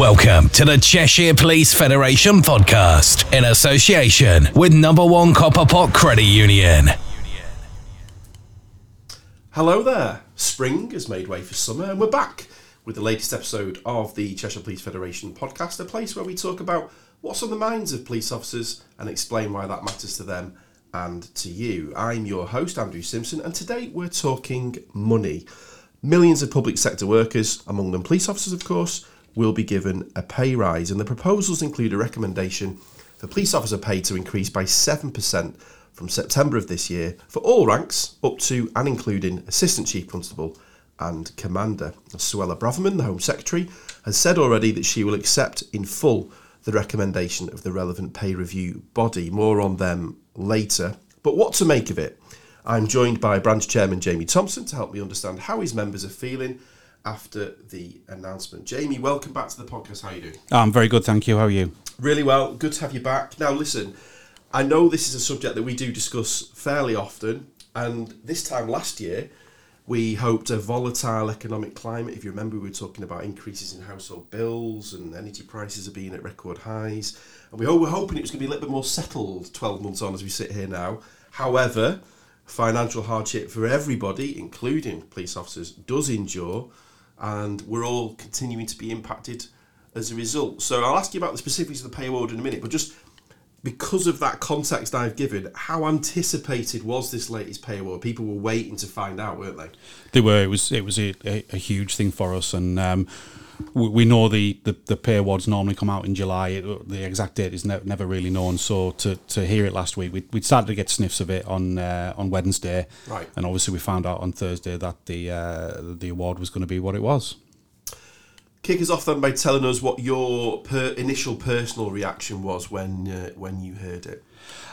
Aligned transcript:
Welcome 0.00 0.48
to 0.54 0.64
the 0.64 0.78
Cheshire 0.78 1.34
Police 1.34 1.74
Federation 1.74 2.36
podcast 2.36 3.36
in 3.36 3.44
association 3.44 4.48
with 4.54 4.72
Number 4.72 5.04
One 5.04 5.34
Copperpot 5.34 5.92
Credit 5.92 6.22
Union. 6.22 6.86
Hello 9.50 9.82
there. 9.82 10.22
Spring 10.36 10.90
has 10.92 11.06
made 11.06 11.28
way 11.28 11.42
for 11.42 11.52
summer, 11.52 11.84
and 11.84 12.00
we're 12.00 12.06
back 12.06 12.46
with 12.86 12.94
the 12.94 13.02
latest 13.02 13.34
episode 13.34 13.82
of 13.84 14.14
the 14.14 14.34
Cheshire 14.34 14.60
Police 14.60 14.80
Federation 14.80 15.34
podcast, 15.34 15.78
a 15.80 15.84
place 15.84 16.16
where 16.16 16.24
we 16.24 16.34
talk 16.34 16.60
about 16.60 16.90
what's 17.20 17.42
on 17.42 17.50
the 17.50 17.56
minds 17.56 17.92
of 17.92 18.06
police 18.06 18.32
officers 18.32 18.82
and 18.98 19.06
explain 19.06 19.52
why 19.52 19.66
that 19.66 19.84
matters 19.84 20.16
to 20.16 20.22
them 20.22 20.56
and 20.94 21.24
to 21.34 21.50
you. 21.50 21.92
I'm 21.94 22.24
your 22.24 22.46
host, 22.46 22.78
Andrew 22.78 23.02
Simpson, 23.02 23.42
and 23.42 23.54
today 23.54 23.88
we're 23.88 24.08
talking 24.08 24.76
money. 24.94 25.44
Millions 26.02 26.42
of 26.42 26.50
public 26.50 26.78
sector 26.78 27.06
workers, 27.06 27.62
among 27.66 27.90
them 27.90 28.02
police 28.02 28.30
officers, 28.30 28.54
of 28.54 28.64
course, 28.64 29.06
will 29.34 29.52
be 29.52 29.64
given 29.64 30.10
a 30.16 30.22
pay 30.22 30.54
rise, 30.54 30.90
and 30.90 31.00
the 31.00 31.04
proposals 31.04 31.62
include 31.62 31.92
a 31.92 31.96
recommendation 31.96 32.78
for 33.18 33.26
police 33.26 33.54
officer 33.54 33.78
pay 33.78 34.00
to 34.00 34.16
increase 34.16 34.48
by 34.48 34.64
7% 34.64 35.54
from 35.92 36.08
September 36.08 36.56
of 36.56 36.68
this 36.68 36.88
year 36.88 37.16
for 37.28 37.40
all 37.40 37.66
ranks 37.66 38.16
up 38.24 38.38
to 38.38 38.70
and 38.74 38.88
including 38.88 39.44
Assistant 39.46 39.86
Chief 39.86 40.06
Constable 40.08 40.56
and 40.98 41.34
Commander. 41.36 41.92
Suella 42.10 42.58
Braverman, 42.58 42.96
the 42.96 43.04
Home 43.04 43.20
Secretary, 43.20 43.68
has 44.04 44.16
said 44.16 44.38
already 44.38 44.70
that 44.72 44.86
she 44.86 45.04
will 45.04 45.14
accept 45.14 45.62
in 45.72 45.84
full 45.84 46.30
the 46.64 46.72
recommendation 46.72 47.48
of 47.50 47.62
the 47.62 47.72
relevant 47.72 48.14
pay 48.14 48.34
review 48.34 48.82
body. 48.94 49.30
More 49.30 49.60
on 49.60 49.76
them 49.76 50.18
later. 50.34 50.96
But 51.22 51.36
what 51.36 51.54
to 51.54 51.64
make 51.64 51.90
of 51.90 51.98
it? 51.98 52.20
I'm 52.64 52.86
joined 52.86 53.20
by 53.20 53.38
Branch 53.38 53.66
Chairman 53.66 54.00
Jamie 54.00 54.26
Thompson 54.26 54.64
to 54.66 54.76
help 54.76 54.92
me 54.92 55.00
understand 55.00 55.40
how 55.40 55.60
his 55.60 55.74
members 55.74 56.04
are 56.04 56.10
feeling 56.10 56.60
after 57.04 57.54
the 57.70 58.00
announcement. 58.08 58.64
Jamie, 58.64 58.98
welcome 58.98 59.32
back 59.32 59.48
to 59.48 59.62
the 59.62 59.70
podcast. 59.70 60.02
How 60.02 60.08
are 60.08 60.14
you 60.14 60.22
doing? 60.22 60.38
Ah, 60.52 60.62
I'm 60.62 60.72
very 60.72 60.88
good, 60.88 61.04
thank 61.04 61.26
you. 61.26 61.38
How 61.38 61.44
are 61.44 61.50
you? 61.50 61.72
Really 61.98 62.22
well. 62.22 62.54
Good 62.54 62.72
to 62.74 62.80
have 62.82 62.92
you 62.92 63.00
back. 63.00 63.38
Now, 63.38 63.52
listen, 63.52 63.94
I 64.52 64.62
know 64.62 64.88
this 64.88 65.08
is 65.08 65.14
a 65.14 65.20
subject 65.20 65.54
that 65.54 65.62
we 65.62 65.74
do 65.74 65.92
discuss 65.92 66.48
fairly 66.54 66.94
often, 66.94 67.46
and 67.74 68.14
this 68.24 68.42
time 68.42 68.68
last 68.68 69.00
year, 69.00 69.30
we 69.86 70.14
hoped 70.14 70.50
a 70.50 70.56
volatile 70.56 71.30
economic 71.30 71.74
climate. 71.74 72.14
If 72.14 72.22
you 72.22 72.30
remember, 72.30 72.56
we 72.56 72.68
were 72.68 72.74
talking 72.74 73.02
about 73.02 73.24
increases 73.24 73.74
in 73.74 73.82
household 73.82 74.30
bills 74.30 74.94
and 74.94 75.14
energy 75.16 75.42
prices 75.42 75.88
are 75.88 75.92
being 75.92 76.14
at 76.14 76.22
record 76.22 76.58
highs. 76.58 77.20
And 77.50 77.58
we 77.58 77.66
were 77.66 77.88
hoping 77.88 78.16
it 78.16 78.20
was 78.20 78.30
going 78.30 78.38
to 78.38 78.44
be 78.44 78.46
a 78.46 78.50
little 78.50 78.68
bit 78.68 78.70
more 78.70 78.84
settled 78.84 79.52
12 79.52 79.82
months 79.82 80.00
on 80.00 80.14
as 80.14 80.22
we 80.22 80.28
sit 80.28 80.52
here 80.52 80.68
now. 80.68 81.00
However, 81.32 82.00
financial 82.44 83.02
hardship 83.02 83.50
for 83.50 83.66
everybody, 83.66 84.38
including 84.38 85.02
police 85.02 85.36
officers, 85.36 85.72
does 85.72 86.08
endure, 86.08 86.70
and 87.20 87.60
we're 87.62 87.84
all 87.84 88.14
continuing 88.14 88.66
to 88.66 88.78
be 88.78 88.90
impacted 88.90 89.46
as 89.94 90.10
a 90.10 90.14
result. 90.14 90.62
So 90.62 90.82
I'll 90.84 90.96
ask 90.96 91.14
you 91.14 91.20
about 91.20 91.32
the 91.32 91.38
specifics 91.38 91.82
of 91.84 91.90
the 91.90 91.96
pay 91.96 92.06
award 92.06 92.30
in 92.30 92.38
a 92.38 92.42
minute, 92.42 92.60
but 92.60 92.70
just 92.70 92.94
because 93.62 94.06
of 94.06 94.20
that 94.20 94.40
context 94.40 94.94
I've 94.94 95.16
given, 95.16 95.50
how 95.54 95.86
anticipated 95.86 96.82
was 96.82 97.10
this 97.10 97.28
latest 97.28 97.62
pay 97.62 97.78
award? 97.78 98.00
People 98.00 98.24
were 98.24 98.40
waiting 98.40 98.76
to 98.76 98.86
find 98.86 99.20
out, 99.20 99.38
weren't 99.38 99.58
they? 99.58 99.68
They 100.12 100.20
were. 100.20 100.42
It 100.42 100.48
was. 100.48 100.72
It 100.72 100.84
was 100.84 100.98
a, 100.98 101.14
a, 101.24 101.44
a 101.52 101.56
huge 101.56 101.96
thing 101.96 102.10
for 102.10 102.34
us, 102.34 102.54
and 102.54 102.78
um, 102.78 103.06
we, 103.74 103.88
we 103.88 104.04
know 104.04 104.28
the, 104.28 104.58
the, 104.64 104.76
the 104.86 104.96
pay 104.96 105.16
awards 105.16 105.46
normally 105.48 105.74
come 105.74 105.90
out 105.90 106.04
in 106.04 106.14
July. 106.14 106.48
It, 106.50 106.88
the 106.88 107.04
exact 107.04 107.36
date 107.36 107.54
is 107.54 107.64
ne- 107.64 107.80
never 107.84 108.06
really 108.06 108.30
known. 108.30 108.58
So 108.58 108.92
to, 108.92 109.16
to 109.16 109.46
hear 109.46 109.64
it 109.66 109.72
last 109.72 109.96
week, 109.96 110.12
we 110.12 110.24
we 110.32 110.40
started 110.40 110.66
to 110.68 110.74
get 110.74 110.88
sniffs 110.88 111.20
of 111.20 111.30
it 111.30 111.46
on 111.46 111.78
uh, 111.78 112.14
on 112.16 112.30
Wednesday, 112.30 112.86
Right. 113.06 113.28
And 113.36 113.46
obviously, 113.46 113.72
we 113.72 113.78
found 113.78 114.06
out 114.06 114.20
on 114.20 114.32
Thursday 114.32 114.76
that 114.76 115.06
the 115.06 115.30
uh, 115.30 115.80
the 115.80 116.08
award 116.08 116.38
was 116.38 116.50
going 116.50 116.62
to 116.62 116.66
be 116.66 116.80
what 116.80 116.94
it 116.94 117.02
was. 117.02 117.36
Kick 118.62 118.82
us 118.82 118.90
off 118.90 119.06
then 119.06 119.20
by 119.20 119.32
telling 119.32 119.64
us 119.64 119.80
what 119.80 120.00
your 120.00 120.58
per- 120.62 120.94
initial 120.98 121.34
personal 121.34 121.90
reaction 121.90 122.42
was 122.42 122.70
when 122.70 123.08
uh, 123.08 123.30
when 123.30 123.62
you 123.62 123.74
heard 123.74 124.06
it. 124.06 124.22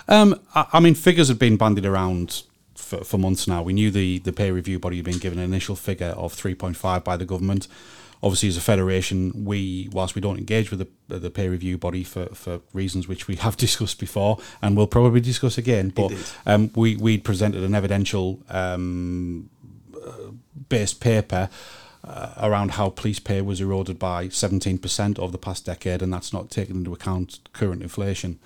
Um, 0.08 0.40
I, 0.56 0.68
I 0.74 0.80
mean, 0.80 0.94
figures 0.94 1.28
have 1.30 1.40
been 1.40 1.58
bandied 1.58 1.86
around 1.86 2.44
for, 2.76 3.03
for 3.03 3.18
months 3.18 3.47
now. 3.47 3.62
We 3.62 3.74
knew 3.74 3.92
the, 3.92 4.20
the 4.20 4.31
peer 4.31 4.53
review 4.53 4.80
body 4.80 4.97
had 4.97 5.06
been 5.06 5.18
given 5.18 5.40
an 5.40 5.46
initial 5.46 5.76
figure 5.76 6.08
of 6.08 6.34
3.5 6.34 7.03
by 7.03 7.18
the 7.18 7.26
government. 7.26 7.68
Obviously, 8.23 8.50
as 8.50 8.57
a 8.57 8.61
federation, 8.61 9.45
we, 9.45 9.89
whilst 9.91 10.16
we 10.16 10.22
don't 10.22 10.38
engage 10.38 10.72
with 10.72 10.88
the, 11.07 11.19
the 11.19 11.29
peer 11.29 11.51
review 11.51 11.78
body 11.78 12.03
for, 12.03 12.28
for 12.28 12.61
reasons 12.73 13.07
which 13.07 13.28
we 13.28 13.35
have 13.45 13.57
discussed 13.57 14.00
before 14.00 14.39
and 14.61 14.75
will 14.75 14.88
probably 14.88 15.22
discuss 15.22 15.57
again, 15.57 15.89
but 15.89 16.11
um, 16.45 16.72
we, 16.75 16.95
we 16.95 17.17
presented 17.17 17.63
an 17.63 17.75
evidential 17.75 18.44
um, 18.50 19.50
uh, 19.95 20.31
based 20.69 21.00
paper 21.00 21.50
uh, 22.03 22.33
around 22.38 22.72
how 22.72 22.89
police 22.89 23.19
pay 23.19 23.41
was 23.41 23.59
eroded 23.59 24.00
by 24.00 24.28
17% 24.28 25.19
over 25.19 25.31
the 25.31 25.38
past 25.38 25.66
decade, 25.66 26.01
and 26.01 26.13
that's 26.13 26.31
not 26.31 26.49
taken 26.49 26.78
into 26.78 26.94
account 26.94 27.39
current 27.53 27.81
inflation. 27.81 28.39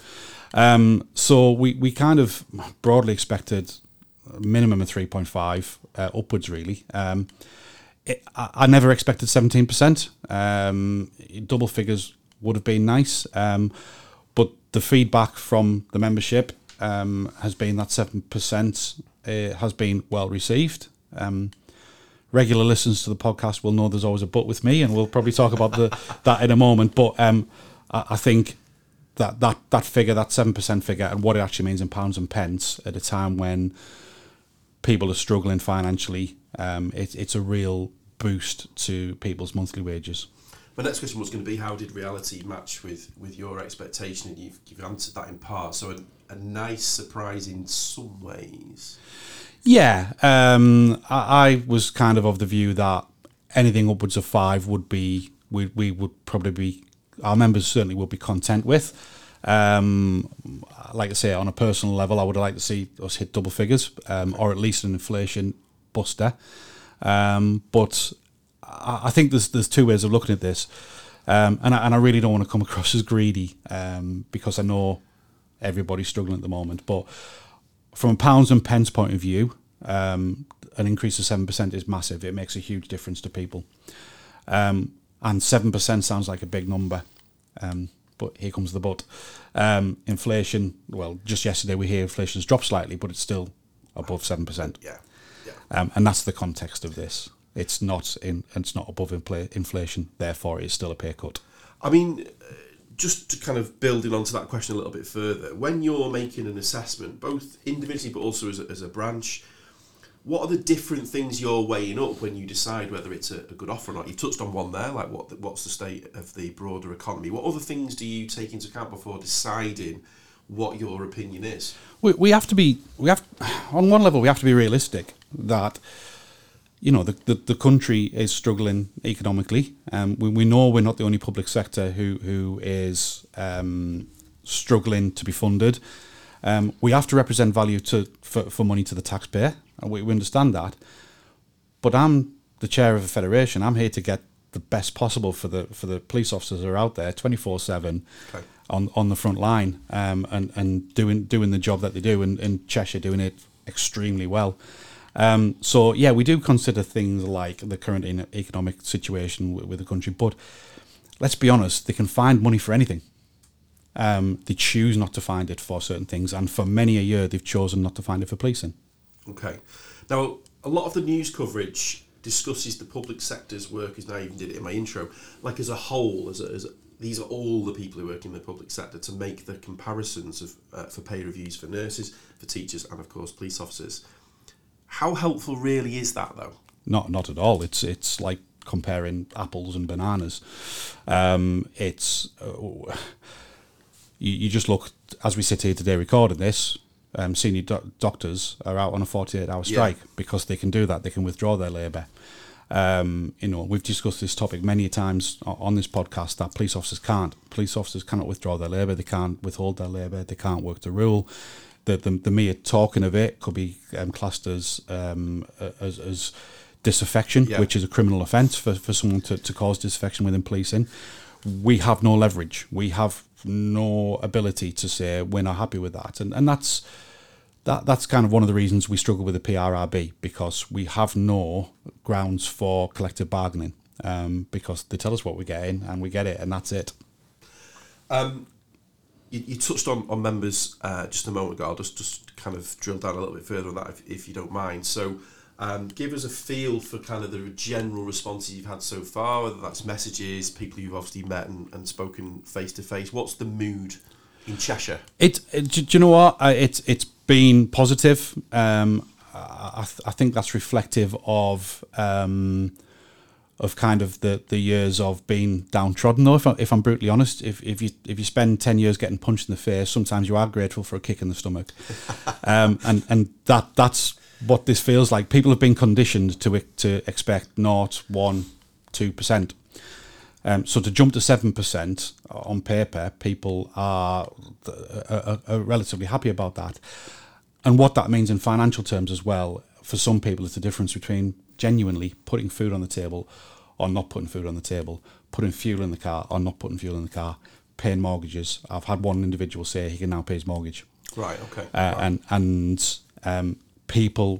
Um, 0.53 1.07
so 1.13 1.51
we, 1.51 1.75
we 1.75 1.91
kind 1.91 2.19
of 2.19 2.43
broadly 2.81 3.13
expected 3.13 3.73
a 4.33 4.39
minimum 4.39 4.81
of 4.81 4.89
3.5 4.89 5.77
uh, 5.95 6.17
upwards, 6.17 6.49
really. 6.49 6.83
Um, 6.93 7.27
I, 8.35 8.67
never 8.67 8.91
expected 8.91 9.27
17%. 9.27 10.09
Um, 10.29 11.11
double 11.45 11.67
figures 11.67 12.13
would 12.41 12.55
have 12.55 12.63
been 12.63 12.85
nice, 12.85 13.27
um, 13.33 13.71
but 14.35 14.51
the 14.71 14.81
feedback 14.81 15.35
from 15.35 15.85
the 15.91 15.99
membership 15.99 16.53
um, 16.79 17.31
has 17.41 17.55
been 17.55 17.75
that 17.77 17.89
7% 17.89 19.01
uh, 19.25 19.55
has 19.57 19.73
been 19.73 20.03
well 20.09 20.29
received. 20.29 20.87
Um, 21.15 21.51
regular 22.31 22.63
listeners 22.63 23.03
to 23.03 23.09
the 23.09 23.15
podcast 23.15 23.63
will 23.63 23.71
know 23.71 23.87
there's 23.87 24.05
always 24.05 24.21
a 24.21 24.27
but 24.27 24.47
with 24.47 24.63
me, 24.63 24.81
and 24.81 24.95
we'll 24.95 25.07
probably 25.07 25.31
talk 25.31 25.53
about 25.53 25.73
the 25.73 25.95
that 26.23 26.41
in 26.41 26.51
a 26.51 26.55
moment. 26.55 26.95
But 26.95 27.19
um, 27.19 27.47
I, 27.91 28.05
I 28.11 28.15
think 28.15 28.57
that 29.15 29.39
that 29.39 29.57
that 29.69 29.85
figure, 29.85 30.13
that 30.13 30.31
seven 30.31 30.53
percent 30.53 30.83
figure, 30.83 31.05
and 31.05 31.21
what 31.21 31.35
it 31.35 31.39
actually 31.39 31.65
means 31.65 31.81
in 31.81 31.89
pounds 31.89 32.17
and 32.17 32.29
pence 32.29 32.79
at 32.85 32.95
a 32.95 33.01
time 33.01 33.37
when 33.37 33.73
people 34.81 35.11
are 35.11 35.15
struggling 35.15 35.59
financially, 35.59 36.35
um, 36.57 36.91
it, 36.95 37.13
it's 37.15 37.35
a 37.35 37.41
real 37.41 37.91
boost 38.21 38.73
to 38.87 39.15
people's 39.15 39.55
monthly 39.55 39.81
wages. 39.81 40.27
My 40.77 40.83
next 40.83 40.99
question 40.99 41.19
was 41.19 41.29
going 41.29 41.43
to 41.43 41.49
be 41.49 41.57
how 41.57 41.75
did 41.75 41.91
reality 41.91 42.43
match 42.43 42.83
with, 42.83 43.11
with 43.19 43.37
your 43.37 43.59
expectation, 43.59 44.29
and 44.29 44.39
you've, 44.39 44.59
you've 44.67 44.83
answered 44.83 45.15
that 45.15 45.27
in 45.27 45.37
part. 45.37 45.75
So 45.75 45.91
a, 45.91 46.33
a 46.33 46.35
nice 46.35 46.83
surprise 46.83 47.47
in 47.47 47.67
some 47.67 48.21
ways. 48.21 48.97
Yeah, 49.63 50.13
um, 50.21 51.03
I, 51.09 51.49
I 51.49 51.63
was 51.67 51.91
kind 51.91 52.17
of 52.17 52.25
of 52.25 52.39
the 52.39 52.45
view 52.45 52.73
that 52.73 53.05
anything 53.53 53.89
upwards 53.89 54.17
of 54.17 54.25
five 54.25 54.67
would 54.67 54.87
be 54.87 55.31
we 55.51 55.69
we 55.75 55.91
would 55.91 56.25
probably 56.25 56.51
be 56.51 56.83
our 57.23 57.35
members 57.35 57.67
certainly 57.67 57.95
would 57.95 58.09
be 58.09 58.17
content 58.17 58.65
with. 58.65 58.93
Um, 59.43 60.29
like 60.93 61.09
I 61.09 61.13
say, 61.13 61.33
on 61.33 61.47
a 61.47 61.51
personal 61.51 61.95
level, 61.95 62.19
I 62.19 62.23
would 62.23 62.37
like 62.37 62.53
to 62.53 62.59
see 62.59 62.89
us 63.03 63.17
hit 63.17 63.33
double 63.33 63.51
figures, 63.51 63.91
um, 64.07 64.35
or 64.39 64.51
at 64.51 64.57
least 64.57 64.83
an 64.83 64.93
inflation 64.93 65.53
buster. 65.93 66.33
Um, 67.01 67.63
but 67.71 68.13
I, 68.63 69.09
think 69.09 69.31
there's 69.31 69.49
there's 69.49 69.67
two 69.67 69.85
ways 69.85 70.03
of 70.03 70.11
looking 70.11 70.33
at 70.33 70.41
this, 70.41 70.67
um, 71.27 71.59
and 71.63 71.73
I, 71.73 71.85
and 71.85 71.93
I 71.93 71.97
really 71.97 72.19
don't 72.19 72.31
want 72.31 72.43
to 72.43 72.49
come 72.49 72.61
across 72.61 72.95
as 72.95 73.01
greedy 73.01 73.55
um, 73.69 74.25
because 74.31 74.59
I 74.59 74.63
know 74.63 75.01
everybody's 75.61 76.07
struggling 76.07 76.35
at 76.35 76.41
the 76.41 76.49
moment. 76.49 76.85
But 76.85 77.05
from 77.93 78.11
a 78.11 78.15
pounds 78.15 78.51
and 78.51 78.63
pence 78.63 78.89
point 78.89 79.13
of 79.13 79.19
view, 79.19 79.55
um, 79.83 80.45
an 80.77 80.87
increase 80.87 81.19
of 81.19 81.25
seven 81.25 81.45
percent 81.45 81.73
is 81.73 81.87
massive. 81.87 82.23
It 82.23 82.33
makes 82.33 82.55
a 82.55 82.59
huge 82.59 82.87
difference 82.87 83.21
to 83.21 83.29
people, 83.29 83.63
um, 84.47 84.93
and 85.21 85.41
seven 85.41 85.71
percent 85.71 86.03
sounds 86.03 86.27
like 86.27 86.41
a 86.41 86.47
big 86.47 86.69
number. 86.69 87.03
Um, 87.61 87.89
but 88.17 88.37
here 88.37 88.51
comes 88.51 88.71
the 88.71 88.79
but. 88.79 89.03
Um, 89.55 89.97
inflation. 90.05 90.75
Well, 90.87 91.19
just 91.25 91.43
yesterday 91.43 91.75
we 91.75 91.87
hear 91.87 92.03
inflation's 92.03 92.45
dropped 92.45 92.65
slightly, 92.65 92.95
but 92.95 93.09
it's 93.09 93.19
still 93.19 93.49
above 93.95 94.23
seven 94.23 94.45
percent. 94.45 94.77
Yeah. 94.81 94.97
Um, 95.71 95.91
and 95.95 96.05
that's 96.05 96.23
the 96.23 96.33
context 96.33 96.85
of 96.85 96.95
this. 96.95 97.29
It's 97.55 97.81
not 97.81 98.17
in. 98.21 98.43
It's 98.55 98.75
not 98.75 98.87
above 98.87 99.11
infl- 99.11 99.51
inflation. 99.53 100.09
Therefore, 100.17 100.61
it's 100.61 100.73
still 100.73 100.91
a 100.91 100.95
pay 100.95 101.13
cut. 101.13 101.39
I 101.81 101.89
mean, 101.89 102.27
uh, 102.41 102.53
just 102.95 103.31
to 103.31 103.37
kind 103.37 103.57
of 103.57 103.79
building 103.79 104.13
onto 104.13 104.31
that 104.33 104.47
question 104.47 104.75
a 104.75 104.77
little 104.77 104.91
bit 104.91 105.07
further, 105.07 105.55
when 105.55 105.81
you're 105.81 106.09
making 106.09 106.45
an 106.45 106.57
assessment, 106.57 107.19
both 107.19 107.57
individually 107.65 108.13
but 108.13 108.19
also 108.21 108.49
as 108.49 108.59
a, 108.59 108.69
as 108.69 108.81
a 108.81 108.87
branch, 108.87 109.43
what 110.23 110.41
are 110.41 110.47
the 110.47 110.57
different 110.57 111.07
things 111.07 111.41
you're 111.41 111.65
weighing 111.65 111.99
up 111.99 112.21
when 112.21 112.35
you 112.35 112.45
decide 112.45 112.91
whether 112.91 113.11
it's 113.11 113.31
a, 113.31 113.39
a 113.39 113.53
good 113.53 113.69
offer 113.69 113.91
or 113.91 113.95
not? 113.95 114.07
You've 114.07 114.17
touched 114.17 114.39
on 114.39 114.53
one 114.53 114.71
there, 114.71 114.89
like 114.89 115.09
what 115.09 115.37
what's 115.39 115.63
the 115.63 115.69
state 115.69 116.15
of 116.15 116.33
the 116.35 116.51
broader 116.51 116.93
economy. 116.93 117.31
What 117.31 117.45
other 117.45 117.59
things 117.59 117.95
do 117.95 118.05
you 118.05 118.27
take 118.27 118.53
into 118.53 118.67
account 118.67 118.91
before 118.91 119.19
deciding 119.19 120.03
what 120.47 120.79
your 120.79 121.03
opinion 121.03 121.43
is? 121.43 121.75
we, 122.01 122.13
we 122.13 122.31
have 122.31 122.47
to 122.47 122.55
be 122.55 122.79
we 122.97 123.09
have 123.09 123.23
on 123.71 123.89
one 123.89 124.03
level 124.03 124.21
we 124.21 124.27
have 124.27 124.39
to 124.39 124.45
be 124.45 124.53
realistic 124.53 125.13
that 125.33 125.79
you 126.79 126.91
know 126.91 127.03
the, 127.03 127.13
the, 127.25 127.35
the 127.35 127.55
country 127.55 128.05
is 128.05 128.31
struggling 128.31 128.89
economically. 129.03 129.73
Um, 129.91 130.17
we, 130.17 130.29
we 130.29 130.45
know 130.45 130.69
we're 130.69 130.81
not 130.81 130.97
the 130.97 131.03
only 131.03 131.17
public 131.17 131.47
sector 131.47 131.91
who 131.91 132.19
who 132.23 132.59
is 132.63 133.25
um, 133.35 134.07
struggling 134.43 135.11
to 135.13 135.25
be 135.25 135.31
funded. 135.31 135.79
Um, 136.43 136.73
we 136.81 136.91
have 136.91 137.05
to 137.07 137.15
represent 137.15 137.53
value 137.53 137.79
to 137.79 138.07
for, 138.21 138.49
for 138.49 138.63
money 138.63 138.83
to 138.83 138.95
the 138.95 139.01
taxpayer 139.01 139.55
and 139.81 139.91
we, 139.91 140.01
we 140.01 140.11
understand 140.11 140.53
that. 140.55 140.75
But 141.81 141.95
I'm 141.95 142.35
the 142.59 142.67
chair 142.67 142.95
of 142.95 143.03
a 143.03 143.07
federation. 143.07 143.63
I'm 143.63 143.75
here 143.75 143.89
to 143.89 144.01
get 144.01 144.21
the 144.51 144.59
best 144.59 144.93
possible 144.93 145.33
for 145.33 145.47
the 145.47 145.65
for 145.71 145.87
the 145.87 145.99
police 145.99 146.31
officers 146.31 146.61
who 146.61 146.69
are 146.69 146.77
out 146.77 146.95
there 146.95 147.11
twenty 147.11 147.37
four 147.37 147.59
seven 147.59 148.05
on 148.69 148.89
on 148.95 149.09
the 149.09 149.15
front 149.15 149.39
line 149.39 149.81
um, 149.89 150.27
and 150.29 150.51
and 150.55 150.93
doing 150.93 151.23
doing 151.23 151.51
the 151.51 151.57
job 151.57 151.81
that 151.81 151.93
they 151.93 152.01
do, 152.01 152.21
and, 152.21 152.39
and 152.39 152.67
Cheshire 152.67 152.99
doing 152.99 153.19
it 153.19 153.45
extremely 153.67 154.27
well. 154.27 154.57
Um, 155.15 155.55
so 155.61 155.93
yeah, 155.93 156.11
we 156.11 156.23
do 156.23 156.39
consider 156.39 156.83
things 156.83 157.23
like 157.23 157.57
the 157.57 157.77
current 157.77 158.05
economic 158.33 158.81
situation 158.81 159.53
with, 159.53 159.65
with 159.65 159.79
the 159.79 159.85
country, 159.85 160.13
but 160.17 160.35
let's 161.19 161.35
be 161.35 161.49
honest, 161.49 161.87
they 161.87 161.93
can 161.93 162.07
find 162.07 162.41
money 162.41 162.57
for 162.57 162.73
anything. 162.73 163.01
Um, 163.95 164.39
they 164.45 164.53
choose 164.53 164.95
not 164.95 165.13
to 165.13 165.21
find 165.21 165.49
it 165.49 165.59
for 165.59 165.81
certain 165.81 166.05
things, 166.05 166.33
and 166.33 166.49
for 166.49 166.65
many 166.65 166.97
a 166.97 167.01
year, 167.01 167.27
they've 167.27 167.43
chosen 167.43 167.81
not 167.81 167.95
to 167.95 168.01
find 168.01 168.23
it 168.23 168.29
for 168.29 168.37
policing. 168.37 168.73
Okay. 169.27 169.57
Now, 170.09 170.37
a 170.63 170.69
lot 170.69 170.85
of 170.85 170.93
the 170.93 171.01
news 171.01 171.29
coverage 171.29 172.05
discusses 172.21 172.77
the 172.77 172.85
public 172.85 173.21
sector's 173.21 173.69
workers. 173.71 174.07
Now, 174.07 174.15
I 174.15 174.23
even 174.23 174.37
did 174.37 174.51
it 174.51 174.57
in 174.57 174.63
my 174.63 174.71
intro. 174.71 175.09
Like 175.41 175.59
as 175.59 175.69
a 175.69 175.75
whole, 175.75 176.29
as, 176.29 176.39
a, 176.39 176.45
as 176.45 176.65
a, 176.65 176.69
these 176.99 177.19
are 177.19 177.23
all 177.23 177.65
the 177.65 177.73
people 177.73 177.99
who 177.99 178.07
work 178.07 178.25
in 178.25 178.33
the 178.33 178.39
public 178.39 178.71
sector 178.71 178.99
to 178.99 179.11
make 179.11 179.45
the 179.45 179.55
comparisons 179.55 180.41
of 180.41 180.53
uh, 180.71 180.85
for 180.85 181.01
pay 181.01 181.23
reviews 181.23 181.55
for 181.55 181.67
nurses, 181.67 182.15
for 182.37 182.45
teachers, 182.45 182.85
and 182.85 182.99
of 182.99 183.09
course 183.09 183.31
police 183.31 183.59
officers. 183.59 184.05
How 185.01 185.15
helpful 185.15 185.55
really 185.55 185.97
is 185.97 186.13
that, 186.13 186.35
though? 186.37 186.53
Not 186.85 187.09
not 187.09 187.27
at 187.27 187.39
all. 187.39 187.63
It's 187.63 187.83
it's 187.83 188.21
like 188.21 188.37
comparing 188.65 189.25
apples 189.35 189.75
and 189.75 189.87
bananas. 189.87 190.41
Um, 191.07 191.67
it's 191.75 192.29
uh, 192.39 192.45
you, 194.19 194.31
you 194.31 194.47
just 194.47 194.69
look 194.69 194.91
as 195.23 195.35
we 195.35 195.41
sit 195.41 195.63
here 195.63 195.73
today 195.73 195.95
recording 195.95 196.37
this. 196.37 196.77
Um, 197.15 197.33
senior 197.33 197.63
doc- 197.63 197.85
doctors 197.97 198.57
are 198.63 198.77
out 198.77 198.93
on 198.93 199.01
a 199.01 199.07
48 199.07 199.49
hour 199.49 199.63
strike 199.63 199.97
because 200.15 200.45
they 200.45 200.55
can 200.55 200.69
do 200.69 200.85
that. 200.85 201.01
They 201.01 201.09
can 201.09 201.23
withdraw 201.23 201.57
their 201.57 201.71
labour. 201.71 202.05
Um, 202.69 203.33
you 203.39 203.47
know, 203.47 203.63
we've 203.63 203.81
discussed 203.81 204.21
this 204.21 204.35
topic 204.35 204.63
many 204.63 204.87
times 204.87 205.39
on 205.47 205.73
this 205.73 205.87
podcast 205.87 206.37
that 206.37 206.53
police 206.53 206.75
officers 206.75 206.99
can't. 206.99 207.35
Police 207.49 207.75
officers 207.75 208.03
cannot 208.03 208.27
withdraw 208.27 208.55
their 208.55 208.69
labour. 208.69 208.93
They 208.93 209.03
can't 209.03 209.41
withhold 209.41 209.77
their 209.77 209.87
labour. 209.87 210.23
They 210.23 210.35
can't 210.35 210.63
work 210.63 210.81
the 210.81 210.91
rule. 210.91 211.27
The, 211.85 211.97
the, 211.97 212.11
the 212.11 212.31
mere 212.31 212.53
talking 212.53 213.03
of 213.03 213.15
it 213.15 213.39
could 213.39 213.55
be 213.55 213.77
um, 213.97 214.11
classed 214.11 214.45
as, 214.47 214.81
um, 214.87 215.45
as 215.79 215.97
as 215.99 216.31
disaffection, 216.83 217.45
Yeah. 217.45 217.59
which 217.59 217.75
is 217.75 217.83
a 217.83 217.87
criminal 217.87 218.21
offence 218.21 218.55
for, 218.55 218.75
for 218.75 218.93
someone 218.93 219.21
to, 219.21 219.37
to 219.37 219.53
cause 219.53 219.77
disaffection 219.79 220.25
within 220.25 220.43
policing. 220.43 220.87
We 221.63 221.79
have 221.79 222.03
no 222.03 222.13
leverage. 222.15 222.67
We 222.71 222.89
have 222.89 223.23
no 223.43 224.19
ability 224.21 224.71
to 224.73 224.87
say 224.87 225.21
we're 225.23 225.41
not 225.43 225.55
happy 225.55 225.79
with 225.79 225.93
that, 225.93 226.19
and 226.19 226.33
and 226.33 226.47
that's 226.47 226.83
that 227.63 227.85
that's 227.87 228.05
kind 228.05 228.25
of 228.25 228.31
one 228.31 228.43
of 228.43 228.47
the 228.47 228.53
reasons 228.53 228.87
we 228.89 228.97
struggle 228.97 229.25
with 229.25 229.33
the 229.33 229.39
PRRB 229.39 230.13
because 230.21 230.69
we 230.71 230.85
have 230.85 231.15
no 231.15 231.71
grounds 232.03 232.45
for 232.47 232.89
collective 232.89 233.29
bargaining 233.29 233.73
um, 234.03 234.45
because 234.51 234.83
they 234.83 234.97
tell 234.97 235.13
us 235.13 235.25
what 235.25 235.35
we're 235.37 235.43
getting 235.43 235.83
and 235.87 236.01
we 236.01 236.09
get 236.11 236.27
it 236.27 236.39
and 236.39 236.51
that's 236.51 236.71
it. 236.71 236.93
You, 239.31 239.43
you 239.47 239.55
touched 239.55 239.87
on, 239.87 240.05
on 240.09 240.21
members 240.21 240.75
uh, 240.81 241.07
just 241.07 241.27
a 241.27 241.31
moment 241.31 241.55
ago. 241.55 241.65
I'll 241.65 241.75
just, 241.75 241.97
just 241.97 242.35
kind 242.35 242.55
of 242.55 242.75
drill 242.79 242.97
down 242.97 243.15
a 243.15 243.19
little 243.19 243.33
bit 243.33 243.45
further 243.45 243.69
on 243.69 243.75
that 243.75 243.89
if, 243.89 244.09
if 244.09 244.27
you 244.27 244.33
don't 244.33 244.51
mind. 244.51 244.85
So, 244.85 245.19
um, 245.57 245.89
give 245.89 246.11
us 246.13 246.23
a 246.23 246.29
feel 246.29 246.79
for 246.79 246.97
kind 246.97 247.23
of 247.23 247.31
the 247.31 247.37
general 247.49 248.03
responses 248.03 248.55
you've 248.55 248.65
had 248.65 248.81
so 248.81 249.01
far, 249.01 249.43
whether 249.43 249.61
that's 249.61 249.85
messages, 249.85 250.49
people 250.49 250.79
you've 250.79 250.95
obviously 250.95 251.23
met 251.23 251.49
and, 251.49 251.71
and 251.73 251.87
spoken 251.87 252.39
face 252.41 252.71
to 252.73 252.81
face. 252.81 253.13
What's 253.13 253.35
the 253.35 253.45
mood 253.45 253.95
in 254.47 254.57
Cheshire? 254.57 254.99
It, 255.19 255.39
it 255.53 255.69
do 255.69 255.85
you 255.87 255.99
know 255.99 256.09
what? 256.09 256.37
It's 256.41 256.79
it's 256.87 257.05
been 257.05 257.67
positive. 257.67 258.33
Um, 258.51 259.07
I, 259.35 259.71
I 259.75 259.83
th- 259.83 260.01
I 260.07 260.11
think 260.11 260.33
that's 260.33 260.55
reflective 260.55 261.15
of 261.25 261.83
um, 261.95 262.71
of 263.61 263.75
kind 263.75 264.01
of 264.01 264.19
the, 264.21 264.41
the 264.49 264.57
years 264.57 264.99
of 264.99 265.25
being 265.27 265.61
downtrodden. 265.69 266.23
Though, 266.23 266.35
if, 266.35 266.47
I, 266.47 266.55
if 266.57 266.73
I'm 266.73 266.81
brutally 266.81 267.09
honest, 267.09 267.43
if, 267.43 267.63
if 267.63 267.79
you 267.81 267.91
if 268.05 268.17
you 268.17 268.25
spend 268.25 268.59
ten 268.59 268.79
years 268.79 268.97
getting 268.97 269.19
punched 269.19 269.47
in 269.47 269.55
the 269.55 269.61
face, 269.61 269.89
sometimes 269.89 270.27
you 270.27 270.35
are 270.35 270.47
grateful 270.47 270.83
for 270.83 270.95
a 270.95 270.99
kick 270.99 271.21
in 271.21 271.29
the 271.29 271.35
stomach, 271.35 271.67
um, 272.43 272.79
and 272.83 273.03
and 273.07 273.33
that 273.45 273.75
that's 273.75 274.15
what 274.45 274.65
this 274.65 274.81
feels 274.81 275.11
like. 275.11 275.29
People 275.29 275.51
have 275.51 275.59
been 275.59 275.75
conditioned 275.75 276.41
to 276.41 276.59
to 276.59 277.03
expect 277.07 277.55
naught, 277.57 278.03
one, 278.09 278.45
two 278.91 279.11
percent. 279.11 279.53
Um, 280.43 280.65
so 280.65 280.81
to 280.81 280.89
jump 280.89 281.13
to 281.13 281.21
seven 281.21 281.53
percent 281.53 282.13
on 282.31 282.61
paper, 282.61 283.11
people 283.19 283.69
are, 283.75 284.27
are, 285.07 285.39
are 285.47 285.59
relatively 285.59 286.07
happy 286.07 286.29
about 286.29 286.55
that, 286.55 286.79
and 287.63 287.77
what 287.77 287.93
that 287.93 288.09
means 288.09 288.31
in 288.31 288.39
financial 288.39 288.83
terms 288.83 289.11
as 289.11 289.23
well. 289.23 289.63
For 289.83 289.97
some 289.97 290.19
people, 290.19 290.45
it's 290.45 290.55
the 290.55 290.61
difference 290.61 290.93
between 290.93 291.35
genuinely 291.65 292.09
putting 292.25 292.49
food 292.49 292.73
on 292.73 292.81
the 292.81 292.87
table 293.01 293.21
or 293.77 293.87
not 293.87 294.09
putting 294.09 294.27
food 294.27 294.47
on 294.47 294.55
the 294.55 294.61
table, 294.75 294.95
putting 295.31 295.51
fuel 295.51 295.81
in 295.83 295.91
the 295.91 295.97
car 296.09 296.25
or 296.31 296.39
not 296.39 296.57
putting 296.57 296.79
fuel 296.79 296.97
in 296.97 297.03
the 297.03 297.15
car, 297.21 297.37
paying 297.77 298.01
mortgages. 298.01 298.59
I've 298.69 298.85
had 298.85 299.03
one 299.03 299.23
individual 299.23 299.63
say 299.65 299.89
he 299.89 299.97
can 299.99 300.09
now 300.09 300.23
pay 300.23 300.33
his 300.33 300.47
mortgage 300.47 300.85
Right. 301.15 301.39
Okay. 301.47 301.67
uh, 301.73 301.95
and 302.05 302.19
and 302.29 302.79
um, 303.23 303.57
people, 303.87 304.39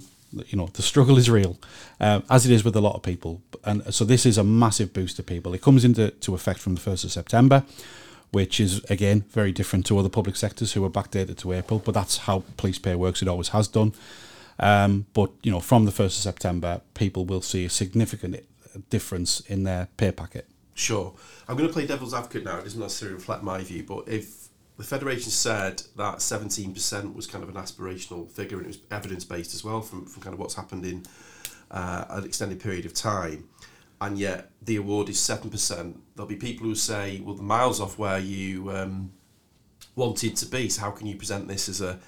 you 0.50 0.58
know, 0.58 0.68
the 0.74 0.82
struggle 0.82 1.18
is 1.18 1.30
real, 1.30 1.54
uh, 2.00 2.22
as 2.30 2.46
it 2.48 2.52
is 2.52 2.64
with 2.64 2.76
a 2.76 2.82
lot 2.82 2.96
of 2.96 3.04
people. 3.04 3.42
And 3.64 3.94
so 3.94 4.04
this 4.06 4.26
is 4.26 4.38
a 4.38 4.44
massive 4.44 4.92
boost 4.92 5.18
to 5.18 5.24
people. 5.24 5.54
It 5.54 5.62
comes 5.62 5.84
into 5.84 6.10
to 6.26 6.34
effect 6.34 6.60
from 6.60 6.74
the 6.76 6.82
first 6.82 7.04
of 7.04 7.12
September, 7.12 7.64
which 8.32 8.60
is 8.60 8.84
again 8.90 9.26
very 9.30 9.52
different 9.52 9.86
to 9.88 9.98
other 10.00 10.10
public 10.10 10.36
sectors 10.36 10.74
who 10.74 10.84
are 10.86 10.90
backdated 10.90 11.38
to 11.38 11.52
April. 11.54 11.80
But 11.86 11.94
that's 11.94 12.18
how 12.28 12.44
police 12.58 12.80
pay 12.80 12.96
works. 12.96 13.22
It 13.22 13.28
always 13.28 13.50
has 13.50 13.68
done. 13.68 13.92
Um, 14.62 15.08
but 15.14 15.32
you 15.44 15.52
know, 15.52 15.60
from 15.60 15.86
the 15.86 15.92
first 15.92 16.18
of 16.18 16.24
September, 16.24 16.82
people 16.94 17.26
will 17.26 17.42
see 17.42 17.66
a 17.66 17.70
significant 17.70 18.46
difference 18.90 19.42
in 19.42 19.64
their 19.64 19.90
pay 19.98 20.12
packet. 20.12 20.48
Sure. 20.76 21.14
I'm 21.48 21.58
going 21.58 21.68
to 21.68 21.74
play 21.74 21.86
devil's 21.86 22.14
advocate 22.14 22.46
now. 22.46 22.60
It 22.60 22.64
doesn't 22.64 22.80
necessarily 22.80 23.16
reflect 23.16 23.44
my 23.44 23.62
view, 23.62 23.84
but 23.84 24.08
if 24.08 24.48
the 24.78 24.84
Federation 24.84 25.32
said 25.32 25.84
that 25.98 26.18
17% 26.18 27.14
was 27.14 27.28
kind 27.28 27.44
of 27.44 27.50
an 27.50 27.56
aspirational 27.56 28.32
figure 28.32 28.58
and 28.58 28.66
it 28.66 28.70
was 28.70 28.80
evidence 28.90 29.26
based 29.26 29.54
as 29.54 29.64
well 29.64 29.82
from, 29.82 30.06
from 30.06 30.22
kind 30.24 30.34
of 30.34 30.40
what's 30.40 30.56
happened 30.56 30.86
in 30.86 31.04
uh, 31.72 32.06
an 32.10 32.24
extended 32.24 32.60
period 32.60 32.86
of 32.86 32.94
time, 32.94 33.48
and 34.00 34.18
yet 34.18 34.50
the 34.62 34.78
award 34.78 35.10
is 35.10 35.18
7%, 35.18 35.96
there'll 36.16 36.28
be 36.28 36.36
people 36.36 36.66
who 36.66 36.76
say, 36.76 37.22
well, 37.24 37.36
the 37.36 37.44
miles 37.44 37.80
off 37.80 37.98
where 37.98 38.20
you 38.20 38.72
um, 38.72 39.12
wanted 39.96 40.36
to 40.38 40.46
be, 40.46 40.70
so 40.70 40.82
how 40.82 40.92
can 40.92 41.06
you 41.06 41.16
present 41.16 41.48
this 41.48 41.70
as 41.70 41.82
a 41.82 42.00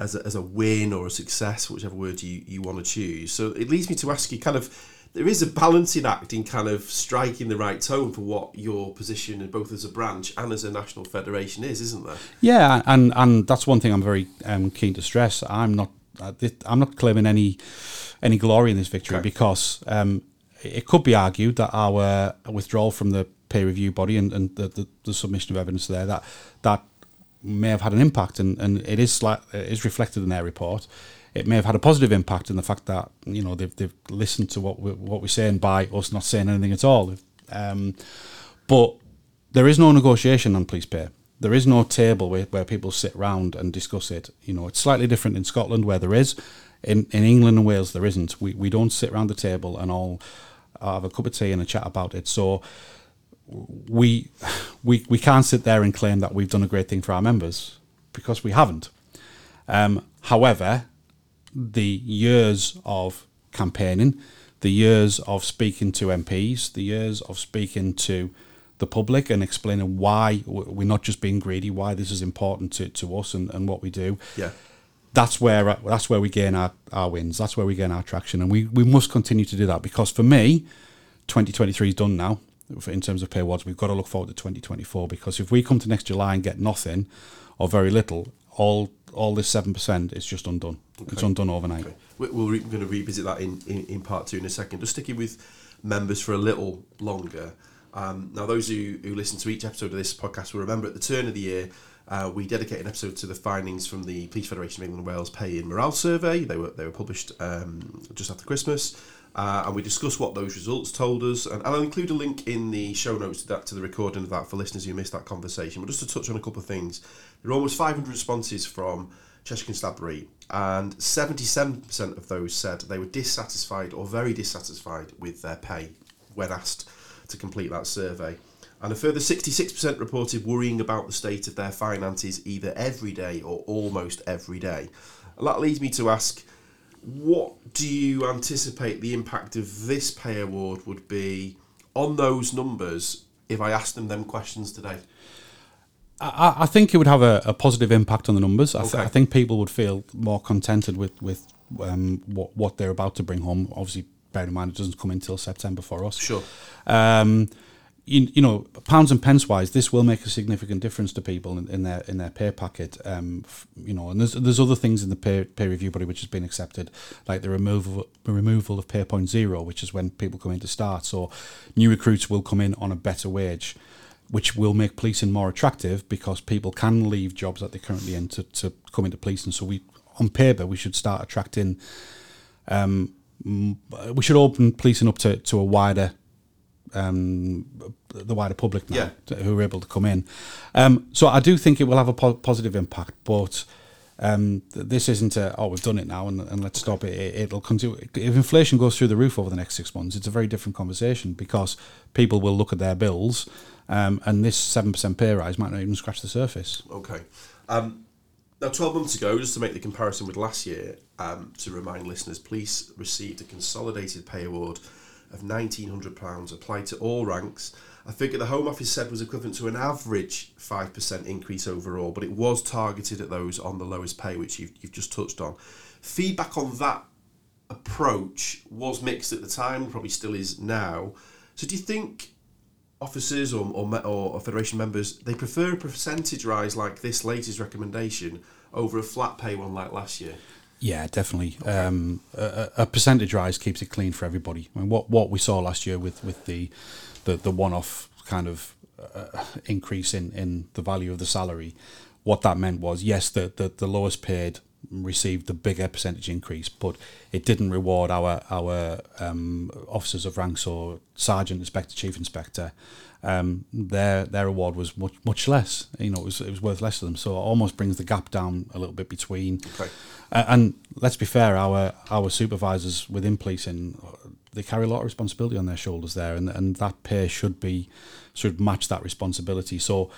as 0.00 0.14
a, 0.16 0.26
as 0.26 0.34
a 0.34 0.42
win 0.42 0.92
or 0.92 1.06
a 1.06 1.10
success, 1.10 1.70
whichever 1.70 1.94
word 1.94 2.22
you, 2.22 2.42
you 2.46 2.62
want 2.62 2.78
to 2.78 2.84
choose. 2.84 3.30
So 3.32 3.52
it 3.52 3.68
leads 3.68 3.88
me 3.88 3.94
to 3.96 4.10
ask 4.10 4.32
you 4.32 4.38
kind 4.40 4.56
of 4.56 4.74
there 5.12 5.28
is 5.28 5.42
a 5.42 5.46
balancing 5.46 6.06
act 6.06 6.32
in 6.32 6.44
kind 6.44 6.68
of 6.68 6.84
striking 6.84 7.48
the 7.48 7.56
right 7.56 7.80
tone 7.80 8.12
for 8.12 8.20
what 8.20 8.56
your 8.56 8.94
position, 8.94 9.44
both 9.48 9.72
as 9.72 9.84
a 9.84 9.88
branch 9.88 10.32
and 10.36 10.52
as 10.52 10.64
a 10.64 10.70
national 10.70 11.04
federation, 11.04 11.64
is, 11.64 11.80
isn't 11.80 12.06
there? 12.06 12.16
Yeah, 12.40 12.82
and 12.86 13.12
and 13.16 13.46
that's 13.46 13.66
one 13.66 13.80
thing 13.80 13.92
I'm 13.92 14.02
very 14.02 14.28
um, 14.44 14.70
keen 14.70 14.94
to 14.94 15.02
stress. 15.02 15.42
I'm 15.50 15.74
not 15.74 15.90
uh, 16.20 16.32
I'm 16.64 16.78
not 16.78 16.96
claiming 16.96 17.26
any 17.26 17.58
any 18.22 18.38
glory 18.38 18.70
in 18.70 18.76
this 18.76 18.88
victory 18.88 19.16
Okay. 19.16 19.22
because 19.22 19.82
um, 19.86 20.22
it 20.62 20.86
could 20.86 21.02
be 21.02 21.14
argued 21.14 21.56
that 21.56 21.70
our 21.72 22.34
withdrawal 22.48 22.90
from 22.90 23.10
the 23.10 23.26
peer 23.48 23.66
review 23.66 23.90
body 23.90 24.16
and, 24.16 24.32
and 24.32 24.54
the, 24.56 24.68
the, 24.68 24.86
the 25.04 25.14
submission 25.14 25.56
of 25.56 25.60
evidence 25.60 25.86
there 25.88 26.06
that 26.06 26.22
that 26.62 26.84
may 27.42 27.68
have 27.68 27.80
had 27.80 27.92
an 27.92 28.00
impact, 28.00 28.38
and, 28.38 28.58
and 28.58 28.78
it 28.86 28.98
is 28.98 29.12
slight, 29.12 29.40
it 29.52 29.72
is 29.72 29.84
reflected 29.84 30.22
in 30.22 30.28
their 30.28 30.44
report. 30.44 30.86
It 31.34 31.46
may 31.46 31.56
have 31.56 31.64
had 31.64 31.74
a 31.74 31.80
positive 31.80 32.12
impact 32.12 32.50
in 32.50 32.56
the 32.56 32.62
fact 32.62 32.86
that 32.86 33.10
you 33.24 33.42
know 33.42 33.54
they've, 33.54 33.74
they've 33.76 33.94
listened 34.10 34.50
to 34.50 34.60
what 34.60 34.80
we, 34.80 34.92
what 34.92 35.20
we're 35.22 35.28
saying 35.28 35.58
by 35.58 35.86
us 35.86 36.12
not 36.12 36.24
saying 36.24 36.48
anything 36.48 36.72
at 36.72 36.84
all. 36.84 37.14
Um, 37.50 37.94
but 38.66 38.96
there 39.52 39.68
is 39.68 39.78
no 39.78 39.92
negotiation 39.92 40.56
on 40.56 40.64
police 40.64 40.86
pay. 40.86 41.08
There 41.38 41.54
is 41.54 41.66
no 41.66 41.84
table 41.84 42.28
where, 42.28 42.44
where 42.44 42.64
people 42.64 42.90
sit 42.90 43.14
round 43.16 43.54
and 43.54 43.72
discuss 43.72 44.10
it. 44.10 44.30
You 44.42 44.54
know, 44.54 44.68
it's 44.68 44.78
slightly 44.78 45.06
different 45.06 45.36
in 45.36 45.44
Scotland 45.44 45.84
where 45.84 45.98
there 45.98 46.14
is. 46.14 46.36
In 46.82 47.06
in 47.10 47.24
England 47.24 47.58
and 47.58 47.66
Wales 47.66 47.92
there 47.92 48.06
isn't. 48.06 48.40
We 48.40 48.54
we 48.54 48.70
don't 48.70 48.90
sit 48.90 49.12
round 49.12 49.30
the 49.30 49.34
table 49.34 49.78
and 49.78 49.90
all 49.90 50.20
have 50.80 51.04
a 51.04 51.10
cup 51.10 51.26
of 51.26 51.32
tea 51.32 51.52
and 51.52 51.62
a 51.62 51.64
chat 51.64 51.86
about 51.86 52.14
it. 52.14 52.26
So 52.26 52.62
we 53.50 54.28
we 54.82 55.04
we 55.08 55.18
can't 55.18 55.44
sit 55.44 55.64
there 55.64 55.82
and 55.82 55.92
claim 55.92 56.20
that 56.20 56.34
we've 56.34 56.50
done 56.50 56.62
a 56.62 56.68
great 56.68 56.88
thing 56.88 57.02
for 57.02 57.12
our 57.12 57.22
members 57.22 57.78
because 58.12 58.44
we 58.44 58.52
haven't. 58.52 58.88
Um, 59.68 60.04
however, 60.22 60.84
the 61.54 61.82
years 61.82 62.78
of 62.84 63.26
campaigning, 63.52 64.20
the 64.60 64.70
years 64.70 65.20
of 65.20 65.44
speaking 65.44 65.92
to 65.92 66.06
MPs, 66.06 66.72
the 66.72 66.82
years 66.82 67.20
of 67.22 67.38
speaking 67.38 67.94
to 67.94 68.30
the 68.78 68.86
public 68.86 69.30
and 69.30 69.42
explaining 69.42 69.98
why 69.98 70.42
we're 70.46 70.86
not 70.86 71.02
just 71.02 71.20
being 71.20 71.38
greedy, 71.38 71.70
why 71.70 71.94
this 71.94 72.10
is 72.10 72.22
important 72.22 72.72
to, 72.72 72.88
to 72.88 73.18
us 73.18 73.34
and, 73.34 73.52
and 73.52 73.68
what 73.68 73.82
we 73.82 73.90
do. 73.90 74.18
Yeah. 74.36 74.50
That's 75.12 75.40
where 75.40 75.76
that's 75.84 76.08
where 76.08 76.20
we 76.20 76.28
gain 76.28 76.54
our, 76.54 76.72
our 76.92 77.10
wins. 77.10 77.38
That's 77.38 77.56
where 77.56 77.66
we 77.66 77.74
gain 77.74 77.90
our 77.90 78.04
traction, 78.04 78.40
and 78.40 78.50
we, 78.50 78.66
we 78.66 78.84
must 78.84 79.10
continue 79.10 79.44
to 79.44 79.56
do 79.56 79.66
that 79.66 79.82
because 79.82 80.08
for 80.10 80.22
me, 80.22 80.60
2023 81.26 81.88
is 81.88 81.94
done 81.96 82.16
now 82.16 82.38
in 82.86 83.00
terms 83.00 83.22
of 83.22 83.30
pay 83.30 83.40
awards. 83.40 83.64
We've 83.66 83.76
got 83.76 83.88
to 83.88 83.92
look 83.94 84.06
forward 84.06 84.28
to 84.28 84.34
2024 84.34 85.08
because 85.08 85.40
if 85.40 85.50
we 85.50 85.62
come 85.62 85.78
to 85.80 85.88
next 85.88 86.04
July 86.04 86.34
and 86.34 86.42
get 86.42 86.58
nothing 86.58 87.06
or 87.58 87.68
very 87.68 87.90
little, 87.90 88.32
all 88.56 88.90
all 89.12 89.34
this 89.34 89.48
seven 89.48 89.72
percent 89.74 90.12
is 90.12 90.24
just 90.24 90.46
undone. 90.46 90.78
It's 91.08 91.22
undone 91.22 91.50
overnight. 91.50 91.84
Okay. 91.86 91.94
We- 92.18 92.28
We're 92.28 92.52
re- 92.52 92.58
going 92.60 92.80
to 92.80 92.86
revisit 92.86 93.24
that 93.24 93.40
in, 93.40 93.60
in, 93.66 93.84
in 93.86 94.00
part 94.02 94.26
two 94.28 94.36
in 94.38 94.44
a 94.44 94.50
second. 94.50 94.80
Just 94.80 94.92
sticking 94.92 95.16
with 95.16 95.38
members 95.82 96.20
for 96.20 96.32
a 96.32 96.38
little 96.38 96.84
longer. 97.00 97.52
Um, 97.92 98.30
now, 98.34 98.46
those 98.46 98.68
who, 98.68 98.98
who 99.02 99.16
listen 99.16 99.36
to 99.40 99.48
each 99.48 99.64
episode 99.64 99.86
of 99.86 99.98
this 99.98 100.14
podcast 100.14 100.52
will 100.54 100.60
remember 100.60 100.86
at 100.86 100.94
the 100.94 101.00
turn 101.00 101.26
of 101.26 101.34
the 101.34 101.40
year, 101.40 101.70
uh, 102.06 102.30
we 102.32 102.46
dedicated 102.46 102.82
an 102.82 102.86
episode 102.86 103.16
to 103.16 103.26
the 103.26 103.34
findings 103.34 103.86
from 103.86 104.04
the 104.04 104.28
Police 104.28 104.46
Federation 104.48 104.82
of 104.82 104.88
England 104.90 105.06
and 105.08 105.16
Wales 105.16 105.30
Pay 105.30 105.58
and 105.58 105.66
Morale 105.66 105.90
Survey. 105.90 106.44
They 106.44 106.56
were 106.56 106.70
they 106.70 106.84
were 106.84 106.92
published 106.92 107.32
um, 107.40 108.02
just 108.14 108.30
after 108.30 108.44
Christmas, 108.44 108.94
uh, 109.34 109.64
and 109.66 109.74
we 109.74 109.82
discuss 109.82 110.18
what 110.18 110.34
those 110.34 110.56
results 110.56 110.90
told 110.90 111.22
us. 111.22 111.46
And 111.46 111.62
I'll 111.64 111.82
include 111.82 112.10
a 112.10 112.14
link 112.14 112.46
in 112.46 112.70
the 112.70 112.94
show 112.94 113.16
notes 113.16 113.42
to 113.42 113.48
that 113.48 113.66
to 113.66 113.74
the 113.74 113.80
recording 113.80 114.24
of 114.24 114.30
that 114.30 114.48
for 114.48 114.56
listeners 114.56 114.84
who 114.84 114.94
missed 114.94 115.12
that 115.12 115.24
conversation. 115.24 115.82
But 115.82 115.88
just 115.88 116.00
to 116.00 116.08
touch 116.08 116.28
on 116.30 116.36
a 116.36 116.40
couple 116.40 116.60
of 116.60 116.66
things, 116.66 117.00
there 117.42 117.50
are 117.50 117.54
almost 117.54 117.76
500 117.76 118.08
responses 118.08 118.66
from 118.66 119.10
Cheshire 119.44 119.64
Constabulary, 119.64 120.28
and 120.50 120.96
77% 120.96 122.16
of 122.16 122.28
those 122.28 122.54
said 122.54 122.82
they 122.82 122.98
were 122.98 123.06
dissatisfied 123.06 123.94
or 123.94 124.06
very 124.06 124.34
dissatisfied 124.34 125.12
with 125.18 125.42
their 125.42 125.56
pay 125.56 125.90
when 126.34 126.52
asked 126.52 126.88
to 127.28 127.36
complete 127.36 127.70
that 127.70 127.86
survey. 127.86 128.36
And 128.82 128.92
a 128.92 128.96
further 128.96 129.20
66% 129.20 130.00
reported 130.00 130.44
worrying 130.44 130.80
about 130.80 131.06
the 131.06 131.12
state 131.12 131.46
of 131.48 131.54
their 131.54 131.70
finances 131.70 132.46
either 132.46 132.72
every 132.76 133.12
day 133.12 133.42
or 133.42 133.58
almost 133.66 134.22
every 134.26 134.58
day. 134.58 134.88
And 135.36 135.46
that 135.46 135.60
leads 135.60 135.80
me 135.80 135.90
to 135.90 136.08
ask 136.10 136.42
what 137.02 137.72
do 137.74 137.88
you 137.88 138.28
anticipate 138.28 139.00
the 139.00 139.14
impact 139.14 139.56
of 139.56 139.86
this 139.86 140.10
pay 140.10 140.40
award 140.40 140.86
would 140.86 141.08
be 141.08 141.56
on 141.94 142.16
those 142.16 142.52
numbers 142.52 143.24
if 143.48 143.60
I 143.60 143.70
asked 143.70 143.94
them 143.94 144.08
them 144.08 144.24
questions 144.24 144.72
today? 144.72 144.98
I, 146.20 146.54
I 146.58 146.66
think 146.66 146.92
it 146.94 146.98
would 146.98 147.06
have 147.06 147.22
a, 147.22 147.40
a 147.46 147.54
positive 147.54 147.90
impact 147.90 148.28
on 148.28 148.34
the 148.34 148.40
numbers. 148.40 148.74
I, 148.74 148.82
th- 148.82 148.94
Okay. 148.94 149.02
I 149.04 149.08
think 149.08 149.30
people 149.30 149.58
would 149.58 149.70
feel 149.70 150.04
more 150.12 150.40
contented 150.40 150.96
with 150.96 151.20
with 151.22 151.46
um, 151.80 152.22
what 152.26 152.54
what 152.56 152.76
they're 152.76 152.90
about 152.90 153.14
to 153.16 153.22
bring 153.22 153.40
home. 153.40 153.68
Obviously, 153.72 154.04
bear 154.32 154.44
in 154.44 154.52
mind 154.52 154.72
it 154.72 154.76
doesn't 154.76 154.98
come 154.98 155.10
until 155.10 155.38
September 155.38 155.80
for 155.82 156.04
us. 156.04 156.18
Sure. 156.18 156.42
Um, 156.86 157.48
you, 158.04 158.28
you 158.32 158.42
know, 158.42 158.60
pounds 158.84 159.10
and 159.10 159.22
pence 159.22 159.48
wise, 159.48 159.70
this 159.70 159.92
will 159.92 160.02
make 160.02 160.24
a 160.24 160.30
significant 160.30 160.80
difference 160.80 161.12
to 161.12 161.20
people 161.20 161.58
in, 161.58 161.68
in 161.68 161.82
their 161.82 162.02
in 162.08 162.18
their 162.18 162.30
pay 162.30 162.50
packet. 162.50 162.98
Um, 163.04 163.44
f- 163.46 163.66
you 163.76 163.94
know, 163.94 164.10
and 164.10 164.20
there's 164.20 164.32
there's 164.32 164.60
other 164.60 164.74
things 164.74 165.02
in 165.02 165.10
the 165.10 165.16
pay, 165.16 165.44
pay 165.44 165.68
review 165.68 165.90
body 165.90 166.04
which 166.04 166.20
has 166.20 166.28
been 166.28 166.44
accepted, 166.44 166.90
like 167.28 167.42
the 167.42 167.50
removal 167.50 168.08
removal 168.26 168.78
of 168.78 168.88
pay 168.88 169.04
point 169.04 169.28
zero, 169.28 169.62
which 169.62 169.82
is 169.82 169.94
when 169.94 170.10
people 170.10 170.38
come 170.38 170.52
in 170.52 170.60
to 170.60 170.68
start. 170.68 171.04
So, 171.04 171.30
new 171.76 171.90
recruits 171.90 172.28
will 172.28 172.42
come 172.42 172.60
in 172.60 172.74
on 172.74 172.90
a 172.90 172.96
better 172.96 173.28
wage, 173.28 173.76
which 174.30 174.56
will 174.56 174.74
make 174.74 174.96
policing 174.96 175.32
more 175.32 175.48
attractive 175.48 176.08
because 176.08 176.40
people 176.40 176.72
can 176.72 177.08
leave 177.10 177.34
jobs 177.34 177.60
that 177.60 177.72
they're 177.72 177.80
currently 177.80 178.14
in 178.14 178.28
to, 178.28 178.42
to 178.44 178.72
come 178.92 179.04
into 179.04 179.16
policing. 179.16 179.52
So 179.52 179.66
we, 179.66 179.82
on 180.18 180.28
paper, 180.28 180.66
we 180.66 180.76
should 180.76 180.94
start 180.94 181.22
attracting. 181.22 181.80
Um, 182.68 183.14
we 183.44 184.22
should 184.22 184.36
open 184.36 184.72
policing 184.72 185.08
up 185.08 185.18
to, 185.18 185.36
to 185.36 185.58
a 185.58 185.64
wider 185.64 186.12
um, 186.94 187.64
the 188.08 188.34
wider 188.34 188.54
public 188.54 188.88
now 188.90 189.10
Yeah. 189.28 189.36
who 189.36 189.58
are 189.58 189.62
able 189.62 189.80
to 189.80 189.86
come 189.86 190.04
in. 190.04 190.24
Um, 190.74 191.06
so 191.12 191.28
I 191.28 191.40
do 191.40 191.56
think 191.56 191.80
it 191.80 191.84
will 191.84 191.96
have 191.96 192.08
a 192.08 192.12
po- 192.12 192.34
positive 192.34 192.74
impact, 192.76 193.12
but 193.24 193.64
um, 194.18 194.62
th- 194.74 194.86
this 194.86 195.08
isn't 195.08 195.36
a, 195.36 195.54
oh, 195.58 195.68
we've 195.68 195.82
done 195.82 195.98
it 195.98 196.06
now 196.06 196.28
and, 196.28 196.40
and 196.40 196.62
let's 196.62 196.78
stop 196.80 197.04
it. 197.04 197.14
it. 197.14 197.34
It'll 197.36 197.60
continue. 197.60 197.96
If 198.14 198.36
inflation 198.36 198.78
goes 198.78 198.98
through 198.98 199.08
the 199.08 199.16
roof 199.16 199.38
over 199.38 199.48
the 199.50 199.56
next 199.56 199.74
six 199.74 199.94
months, 199.94 200.16
it's 200.16 200.26
a 200.26 200.30
very 200.30 200.46
different 200.46 200.76
conversation 200.76 201.32
because 201.32 201.76
people 202.14 202.40
will 202.40 202.56
look 202.56 202.72
at 202.72 202.78
their 202.78 202.94
bills 202.94 203.48
um, 203.88 204.20
and 204.26 204.44
this 204.44 204.56
7% 204.58 205.16
pay 205.16 205.34
rise 205.34 205.58
might 205.58 205.72
not 205.72 205.80
even 205.80 205.94
scratch 205.94 206.20
the 206.20 206.28
surface. 206.28 206.82
Okay. 206.90 207.20
Um, 207.68 208.04
now, 208.60 208.68
12 208.68 208.94
months 208.94 209.14
ago, 209.14 209.38
just 209.38 209.54
to 209.54 209.60
make 209.60 209.72
the 209.72 209.78
comparison 209.80 210.26
with 210.26 210.36
last 210.36 210.66
year, 210.66 210.96
um, 211.18 211.52
to 211.58 211.70
remind 211.70 212.06
listeners, 212.06 212.38
police 212.38 212.92
received 212.98 213.40
a 213.40 213.44
consolidated 213.44 214.26
pay 214.26 214.44
award 214.44 214.78
of 215.32 215.40
£1,900 215.40 216.52
applied 216.52 216.86
to 216.86 216.96
all 216.96 217.26
ranks. 217.26 217.74
I 218.06 218.12
figure 218.12 218.38
the 218.38 218.46
Home 218.46 218.66
Office 218.66 218.90
said 218.90 219.10
was 219.10 219.20
equivalent 219.20 219.56
to 219.56 219.68
an 219.68 219.76
average 219.76 220.54
5% 220.56 221.26
increase 221.26 221.66
overall, 221.66 222.10
but 222.10 222.24
it 222.24 222.32
was 222.32 222.62
targeted 222.62 223.20
at 223.20 223.30
those 223.30 223.58
on 223.58 223.78
the 223.78 223.84
lowest 223.84 224.18
pay, 224.18 224.36
which 224.36 224.58
you've, 224.58 224.72
you've 224.80 224.92
just 224.92 225.12
touched 225.12 225.40
on. 225.40 225.56
Feedback 226.00 226.56
on 226.56 226.76
that 226.78 227.04
approach 227.68 228.62
was 228.70 229.02
mixed 229.02 229.32
at 229.32 229.42
the 229.42 229.48
time, 229.48 229.90
probably 229.90 230.08
still 230.08 230.34
is 230.34 230.58
now. 230.58 231.12
So, 231.54 231.66
do 231.66 231.76
you 231.76 231.82
think 231.82 232.32
officers 233.00 233.54
or, 233.54 233.70
or, 233.74 234.04
or 234.04 234.40
federation 234.40 234.78
members 234.78 235.18
they 235.20 235.34
prefer 235.34 235.72
a 235.72 235.76
percentage 235.76 236.44
rise 236.44 236.76
like 236.76 237.00
this 237.00 237.24
latest 237.24 237.58
recommendation 237.58 238.42
over 238.74 238.98
a 238.98 239.02
flat 239.02 239.38
pay 239.38 239.54
one 239.54 239.72
like 239.72 239.90
last 239.90 240.20
year 240.20 240.34
Yeah, 240.80 241.06
definitely. 241.08 241.58
Um, 241.66 242.20
a, 242.34 242.70
a 242.78 242.86
percentage 242.86 243.34
rise 243.34 243.58
keeps 243.58 243.82
it 243.82 243.86
clean 243.86 244.12
for 244.12 244.24
everybody. 244.24 244.70
I 244.74 244.80
mean, 244.80 244.88
what 244.88 245.10
what 245.10 245.28
we 245.30 245.38
saw 245.38 245.58
last 245.58 245.86
year 245.86 245.98
with 245.98 246.24
with 246.24 246.46
the 246.46 246.70
the, 247.24 247.36
the 247.36 247.50
one 247.50 247.74
off 247.74 248.08
kind 248.24 248.48
of 248.48 248.74
uh, 249.14 249.44
increase 249.66 250.14
in, 250.14 250.32
in 250.32 250.68
the 250.74 250.82
value 250.82 251.12
of 251.12 251.18
the 251.18 251.26
salary, 251.26 251.74
what 252.22 252.40
that 252.42 252.56
meant 252.56 252.80
was 252.80 253.02
yes, 253.02 253.28
the, 253.28 253.52
the 253.54 253.70
the 253.76 253.86
lowest 253.86 254.22
paid 254.22 254.60
received 254.90 255.46
the 255.46 255.54
bigger 255.54 255.86
percentage 255.86 256.30
increase, 256.30 256.70
but 256.70 256.96
it 257.30 257.44
didn't 257.44 257.70
reward 257.70 258.10
our 258.10 258.42
our 258.50 259.00
um, 259.18 259.70
officers 259.86 260.24
of 260.24 260.38
rank, 260.38 260.56
so 260.56 261.00
sergeant, 261.14 261.60
inspector, 261.60 261.94
chief 261.94 262.16
inspector. 262.16 262.72
Um, 263.22 263.66
their 263.72 264.24
their 264.24 264.46
award 264.46 264.76
was 264.76 264.96
much 264.96 265.12
much 265.24 265.46
less. 265.46 265.88
You 265.98 266.10
know, 266.10 266.20
it 266.20 266.24
was 266.24 266.40
it 266.40 266.50
was 266.50 266.62
worth 266.62 266.80
less 266.80 267.00
to 267.00 267.04
them. 267.04 267.16
So 267.16 267.32
it 267.32 267.40
almost 267.40 267.76
brings 267.76 267.96
the 267.96 268.04
gap 268.04 268.30
down 268.30 268.66
a 268.72 268.78
little 268.78 268.94
bit 268.94 269.08
between. 269.08 269.60
Okay. 269.74 269.90
Uh, 270.32 270.44
and 270.48 270.74
let's 270.96 271.16
be 271.16 271.26
fair, 271.26 271.56
our 271.56 271.92
our 272.10 272.30
supervisors 272.30 273.10
within 273.10 273.36
policing, 273.36 273.98
uh, 274.02 274.28
they 274.52 274.62
carry 274.62 274.84
a 274.84 274.88
lot 274.88 274.98
of 274.98 275.04
responsibility 275.04 275.56
on 275.56 275.66
their 275.66 275.76
shoulders 275.76 276.14
there, 276.14 276.34
and 276.34 276.48
and 276.48 276.76
that 276.76 277.02
pay 277.02 277.28
should 277.28 277.60
be 277.60 277.88
should 278.32 278.60
match 278.60 278.88
that 278.88 279.02
responsibility. 279.02 279.78
So. 279.78 280.10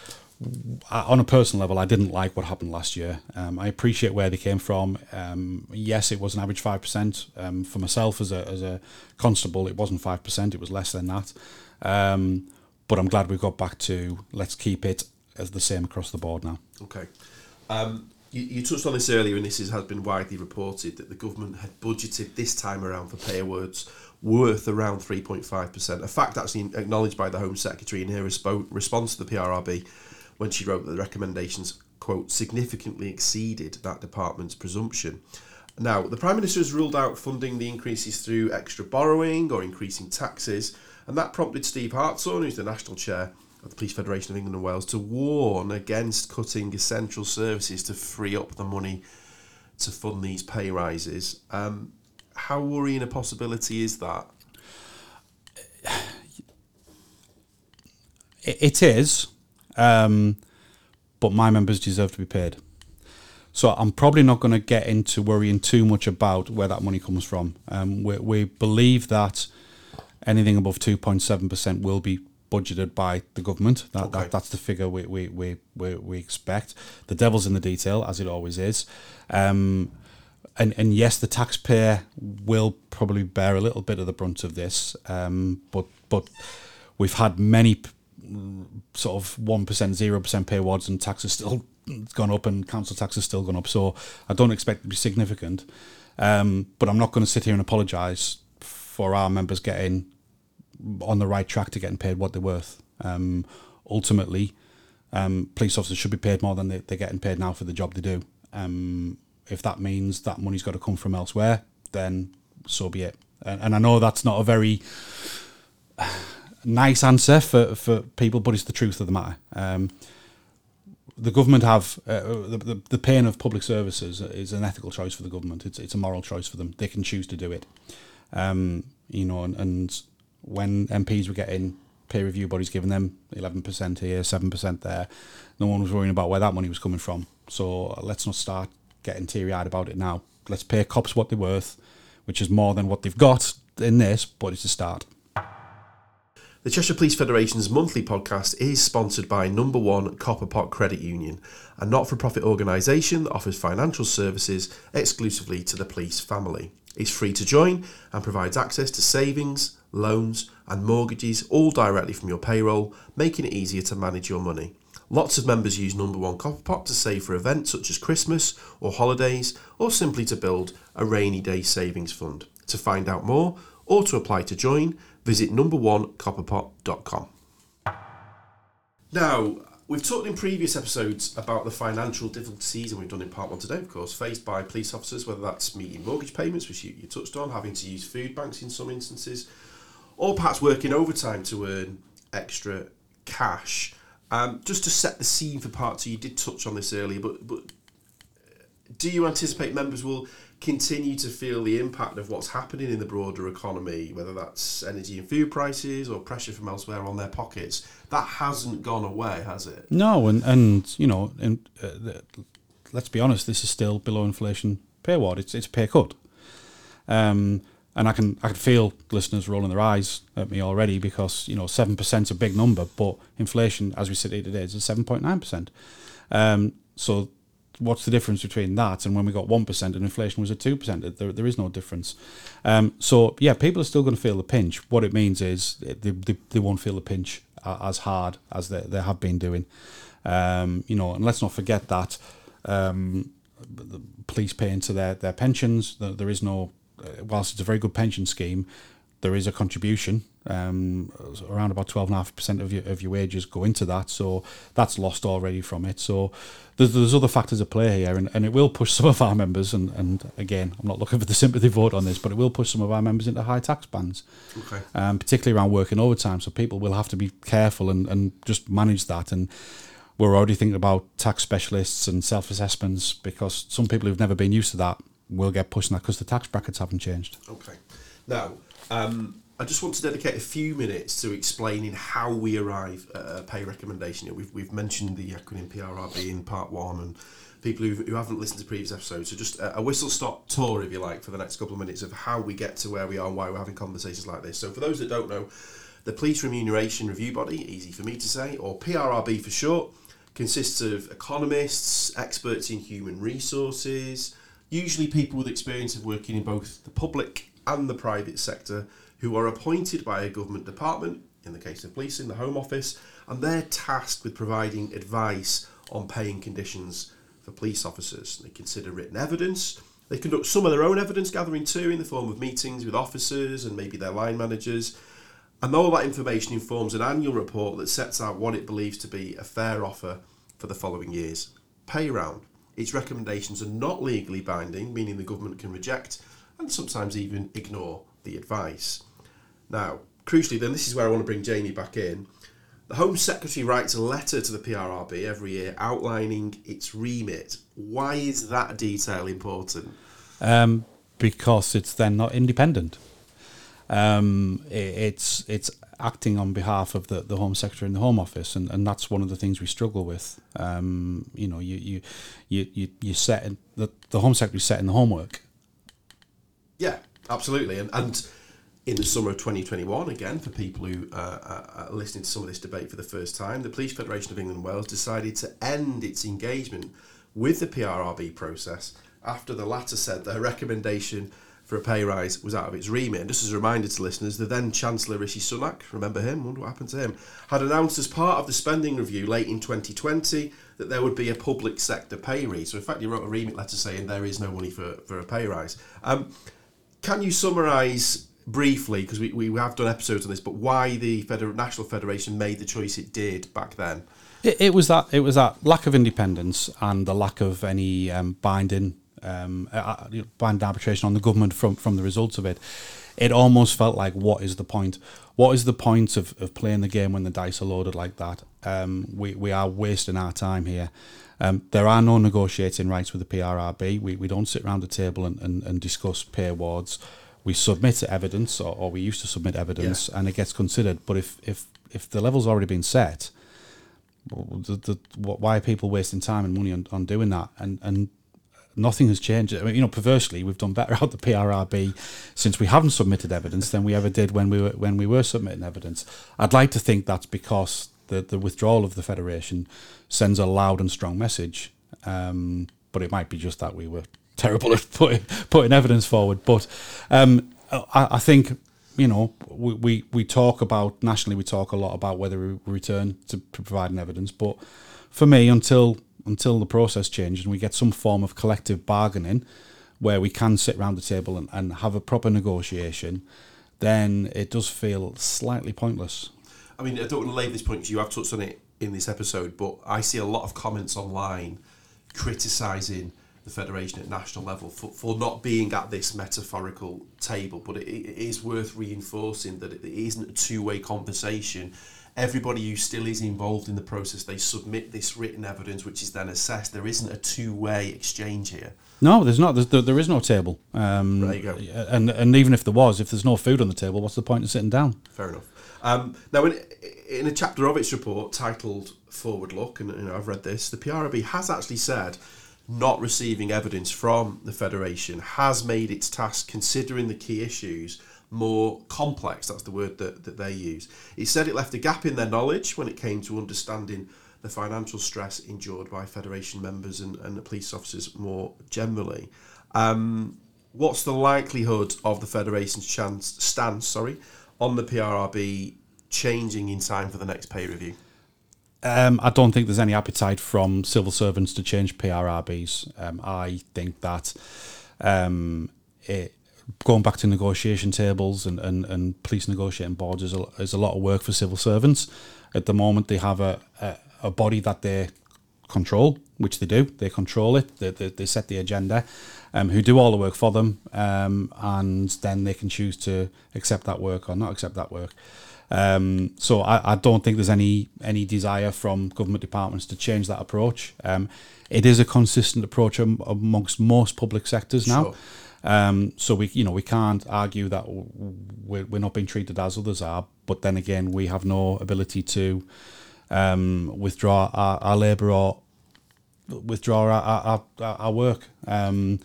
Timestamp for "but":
12.89-12.99, 61.21-61.33, 85.71-85.87, 86.11-86.29, 96.79-96.91, 118.41-118.55, 144.25-144.53, 197.19-197.45, 197.45-197.65, 222.97-223.17, 262.19-262.33, 400.41-400.55, 431.07-431.17, 452.91-453.03, 456.45-456.67, 464.31-464.57, 479.57-479.77, 487.61-487.79, 580.47-580.63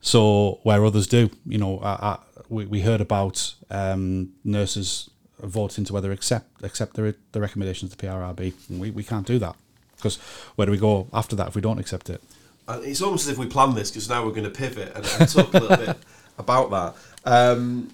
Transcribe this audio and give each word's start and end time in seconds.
so 0.00 0.60
where 0.62 0.84
others 0.84 1.06
do, 1.06 1.30
you 1.46 1.58
know, 1.58 1.80
I, 1.80 1.92
I, 1.92 2.18
we, 2.48 2.66
we 2.66 2.80
heard 2.82 3.00
about 3.00 3.54
um, 3.70 4.32
nurses 4.44 5.10
voting 5.40 5.84
to 5.84 5.92
whether 5.92 6.12
accept 6.12 6.62
accept 6.62 6.94
the, 6.94 7.14
the 7.32 7.40
recommendations 7.40 7.92
of 7.92 7.98
the 7.98 8.06
PRRB. 8.06 8.52
We, 8.70 8.90
we 8.90 9.02
can't 9.02 9.26
do 9.26 9.38
that 9.38 9.56
because 9.96 10.16
where 10.56 10.66
do 10.66 10.72
we 10.72 10.78
go 10.78 11.08
after 11.12 11.34
that 11.36 11.48
if 11.48 11.54
we 11.54 11.60
don't 11.60 11.78
accept 11.78 12.10
it? 12.10 12.22
And 12.68 12.84
it's 12.84 13.00
almost 13.00 13.26
as 13.26 13.32
if 13.32 13.38
we 13.38 13.46
planned 13.46 13.76
this 13.76 13.90
because 13.90 14.08
now 14.08 14.24
we're 14.24 14.32
going 14.32 14.44
to 14.44 14.50
pivot 14.50 14.92
and, 14.94 15.04
and 15.18 15.28
talk 15.28 15.52
a 15.54 15.58
little 15.58 15.76
bit 15.76 15.96
about 16.38 16.70
that. 16.70 16.94
Um, 17.24 17.90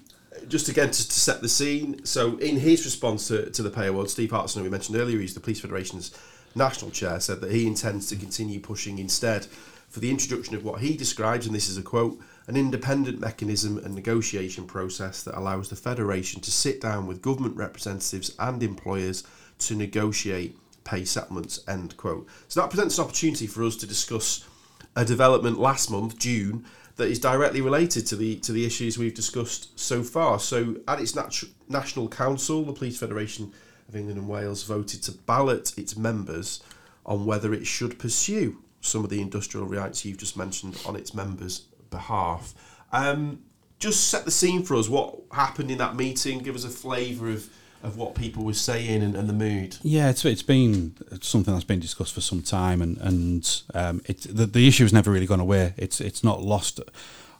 just 0.47 0.69
again 0.69 0.91
to, 0.91 1.07
to, 1.07 1.13
set 1.13 1.41
the 1.41 1.49
scene. 1.49 2.03
So, 2.05 2.37
in 2.37 2.57
his 2.57 2.85
response 2.85 3.29
to, 3.29 3.49
to 3.49 3.63
the 3.63 3.69
pay 3.69 3.87
award, 3.87 4.09
Steve 4.09 4.31
Hartshorn, 4.31 4.63
who 4.63 4.69
we 4.69 4.71
mentioned 4.71 4.97
earlier, 4.97 5.19
he's 5.19 5.33
the 5.33 5.39
Police 5.39 5.61
Federation's 5.61 6.15
national 6.53 6.91
chair, 6.91 7.19
said 7.19 7.41
that 7.41 7.51
he 7.51 7.65
intends 7.65 8.07
to 8.09 8.15
continue 8.15 8.59
pushing 8.59 8.99
instead 8.99 9.47
for 9.89 10.01
the 10.01 10.11
introduction 10.11 10.55
of 10.55 10.63
what 10.65 10.81
he 10.81 10.97
describes, 10.97 11.45
and 11.45 11.55
this 11.55 11.69
is 11.69 11.77
a 11.77 11.81
quote, 11.81 12.19
an 12.47 12.57
independent 12.57 13.19
mechanism 13.19 13.77
and 13.77 13.95
negotiation 13.95 14.65
process 14.65 15.23
that 15.23 15.37
allows 15.37 15.69
the 15.69 15.75
Federation 15.75 16.41
to 16.41 16.51
sit 16.51 16.81
down 16.81 17.07
with 17.07 17.21
government 17.21 17.55
representatives 17.55 18.35
and 18.37 18.61
employers 18.61 19.23
to 19.57 19.73
negotiate 19.73 20.57
pay 20.83 21.05
settlements. 21.05 21.63
End 21.67 21.95
quote. 21.97 22.27
So 22.49 22.59
that 22.59 22.69
presents 22.69 22.97
an 22.97 23.05
opportunity 23.05 23.47
for 23.47 23.63
us 23.63 23.77
to 23.77 23.87
discuss 23.87 24.45
a 24.95 25.05
development 25.05 25.59
last 25.59 25.91
month, 25.91 26.17
June, 26.17 26.65
that 26.95 27.09
is 27.09 27.19
directly 27.19 27.61
related 27.61 28.07
to 28.07 28.15
the 28.15 28.37
to 28.37 28.51
the 28.51 28.65
issues 28.65 28.97
we've 28.97 29.13
discussed 29.13 29.77
so 29.77 30.03
far. 30.03 30.39
So, 30.39 30.77
at 30.87 30.99
its 30.99 31.15
nat- 31.15 31.43
national 31.67 32.07
council, 32.07 32.63
the 32.63 32.73
Police 32.73 32.97
Federation 32.97 33.51
of 33.87 33.95
England 33.95 34.19
and 34.19 34.29
Wales 34.29 34.63
voted 34.63 35.03
to 35.03 35.11
ballot 35.11 35.77
its 35.77 35.97
members 35.97 36.63
on 37.05 37.25
whether 37.25 37.53
it 37.53 37.67
should 37.67 37.99
pursue 37.99 38.57
some 38.81 39.03
of 39.03 39.09
the 39.09 39.21
industrial 39.21 39.67
rights 39.67 40.05
you've 40.05 40.17
just 40.17 40.37
mentioned 40.37 40.81
on 40.85 40.95
its 40.95 41.13
members' 41.13 41.59
behalf. 41.89 42.53
Um, 42.91 43.43
just 43.79 44.09
set 44.09 44.25
the 44.25 44.31
scene 44.31 44.63
for 44.63 44.75
us. 44.75 44.87
What 44.87 45.19
happened 45.31 45.69
in 45.69 45.77
that 45.79 45.95
meeting? 45.95 46.39
Give 46.39 46.55
us 46.55 46.63
a 46.63 46.69
flavour 46.69 47.29
of 47.29 47.49
of 47.85 47.97
what 47.97 48.15
people 48.15 48.43
were 48.43 48.53
saying 48.53 49.03
and, 49.03 49.15
and, 49.15 49.29
the 49.29 49.33
mood. 49.33 49.77
Yeah, 49.83 50.09
it's 50.09 50.25
it's 50.25 50.41
been 50.41 50.95
something 51.21 51.53
that's 51.53 51.65
been 51.65 51.79
discussed 51.79 52.13
for 52.13 52.21
some 52.21 52.41
time, 52.41 52.81
and 52.81 52.97
and 52.97 53.61
um, 53.73 54.01
it 54.05 54.21
the, 54.21 54.45
the 54.45 54.67
issue 54.67 54.83
has 54.83 54.91
never 54.91 55.11
really 55.11 55.27
gone 55.27 55.39
away. 55.39 55.73
It's 55.77 56.01
it's 56.01 56.23
not 56.23 56.41
lost 56.41 56.79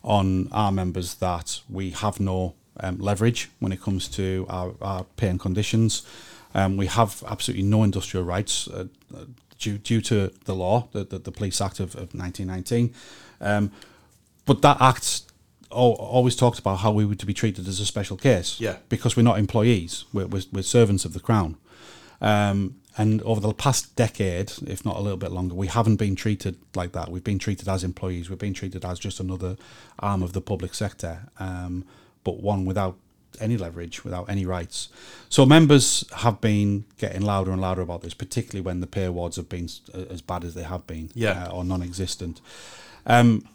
on 0.03 0.47
our 0.51 0.71
members 0.71 1.15
that 1.15 1.61
we 1.67 1.89
have 1.89 2.19
no 2.19 2.53
um, 2.79 2.99
leverage 2.99 3.49
when 3.59 3.71
it 3.71 3.81
comes 3.81 4.07
to 4.09 4.45
our, 4.49 4.73
our 4.81 5.03
pay 5.17 5.29
and 5.29 5.39
conditions. 5.39 6.05
Um, 6.53 6.77
we 6.77 6.85
have 6.85 7.23
absolutely 7.27 7.63
no 7.63 7.83
industrial 7.83 8.23
rights 8.23 8.67
uh, 8.67 8.85
due 9.57 9.79
due 9.79 10.01
to 10.01 10.31
the 10.45 10.53
law, 10.53 10.87
the 10.91 11.03
the, 11.03 11.19
the 11.19 11.31
Police 11.31 11.59
Act 11.59 11.79
of, 11.79 11.95
of 11.95 12.13
1919. 12.13 12.93
Um, 13.41 13.71
but 14.45 14.61
that 14.61 14.77
act 14.79 15.23
always 15.75 16.35
talked 16.35 16.59
about 16.59 16.77
how 16.79 16.91
we 16.91 17.05
were 17.05 17.15
to 17.15 17.25
be 17.25 17.33
treated 17.33 17.67
as 17.67 17.79
a 17.79 17.85
special 17.85 18.17
case. 18.17 18.59
Yeah. 18.59 18.77
Because 18.89 19.15
we're 19.15 19.23
not 19.23 19.39
employees, 19.39 20.05
we're, 20.13 20.27
we're, 20.27 20.43
we're 20.51 20.63
servants 20.63 21.05
of 21.05 21.13
the 21.13 21.19
Crown. 21.19 21.57
Um, 22.21 22.75
and 22.97 23.21
over 23.23 23.41
the 23.41 23.53
past 23.53 23.95
decade, 23.95 24.53
if 24.65 24.85
not 24.85 24.95
a 24.95 25.01
little 25.01 25.17
bit 25.17 25.31
longer, 25.31 25.53
we 25.53 25.67
haven't 25.67 25.97
been 25.97 26.15
treated 26.15 26.57
like 26.75 26.93
that. 26.93 27.09
We've 27.09 27.23
been 27.23 27.39
treated 27.39 27.67
as 27.67 27.83
employees. 27.83 28.29
We've 28.29 28.39
been 28.39 28.53
treated 28.53 28.85
as 28.85 28.99
just 28.99 29.19
another 29.19 29.57
arm 29.99 30.23
of 30.23 30.31
the 30.31 30.41
public 30.41 30.73
sector, 30.73 31.27
um, 31.37 31.83
but 32.23 32.41
one 32.41 32.63
without 32.63 32.97
any 33.41 33.57
leverage, 33.57 34.05
without 34.05 34.29
any 34.29 34.45
rights. 34.45 34.87
So 35.27 35.45
members 35.45 36.05
have 36.17 36.39
been 36.39 36.85
getting 36.97 37.21
louder 37.21 37.51
and 37.51 37.59
louder 37.59 37.81
about 37.81 38.01
this, 38.01 38.13
particularly 38.13 38.61
when 38.61 38.79
the 38.79 38.87
pay 38.87 39.03
awards 39.03 39.35
have 39.35 39.49
been 39.49 39.67
as 39.93 40.21
bad 40.21 40.45
as 40.45 40.53
they 40.53 40.63
have 40.63 40.87
been, 40.87 41.11
yeah. 41.13 41.47
uh, 41.47 41.51
or 41.51 41.65
non-existent. 41.65 42.39
Um, 43.05 43.45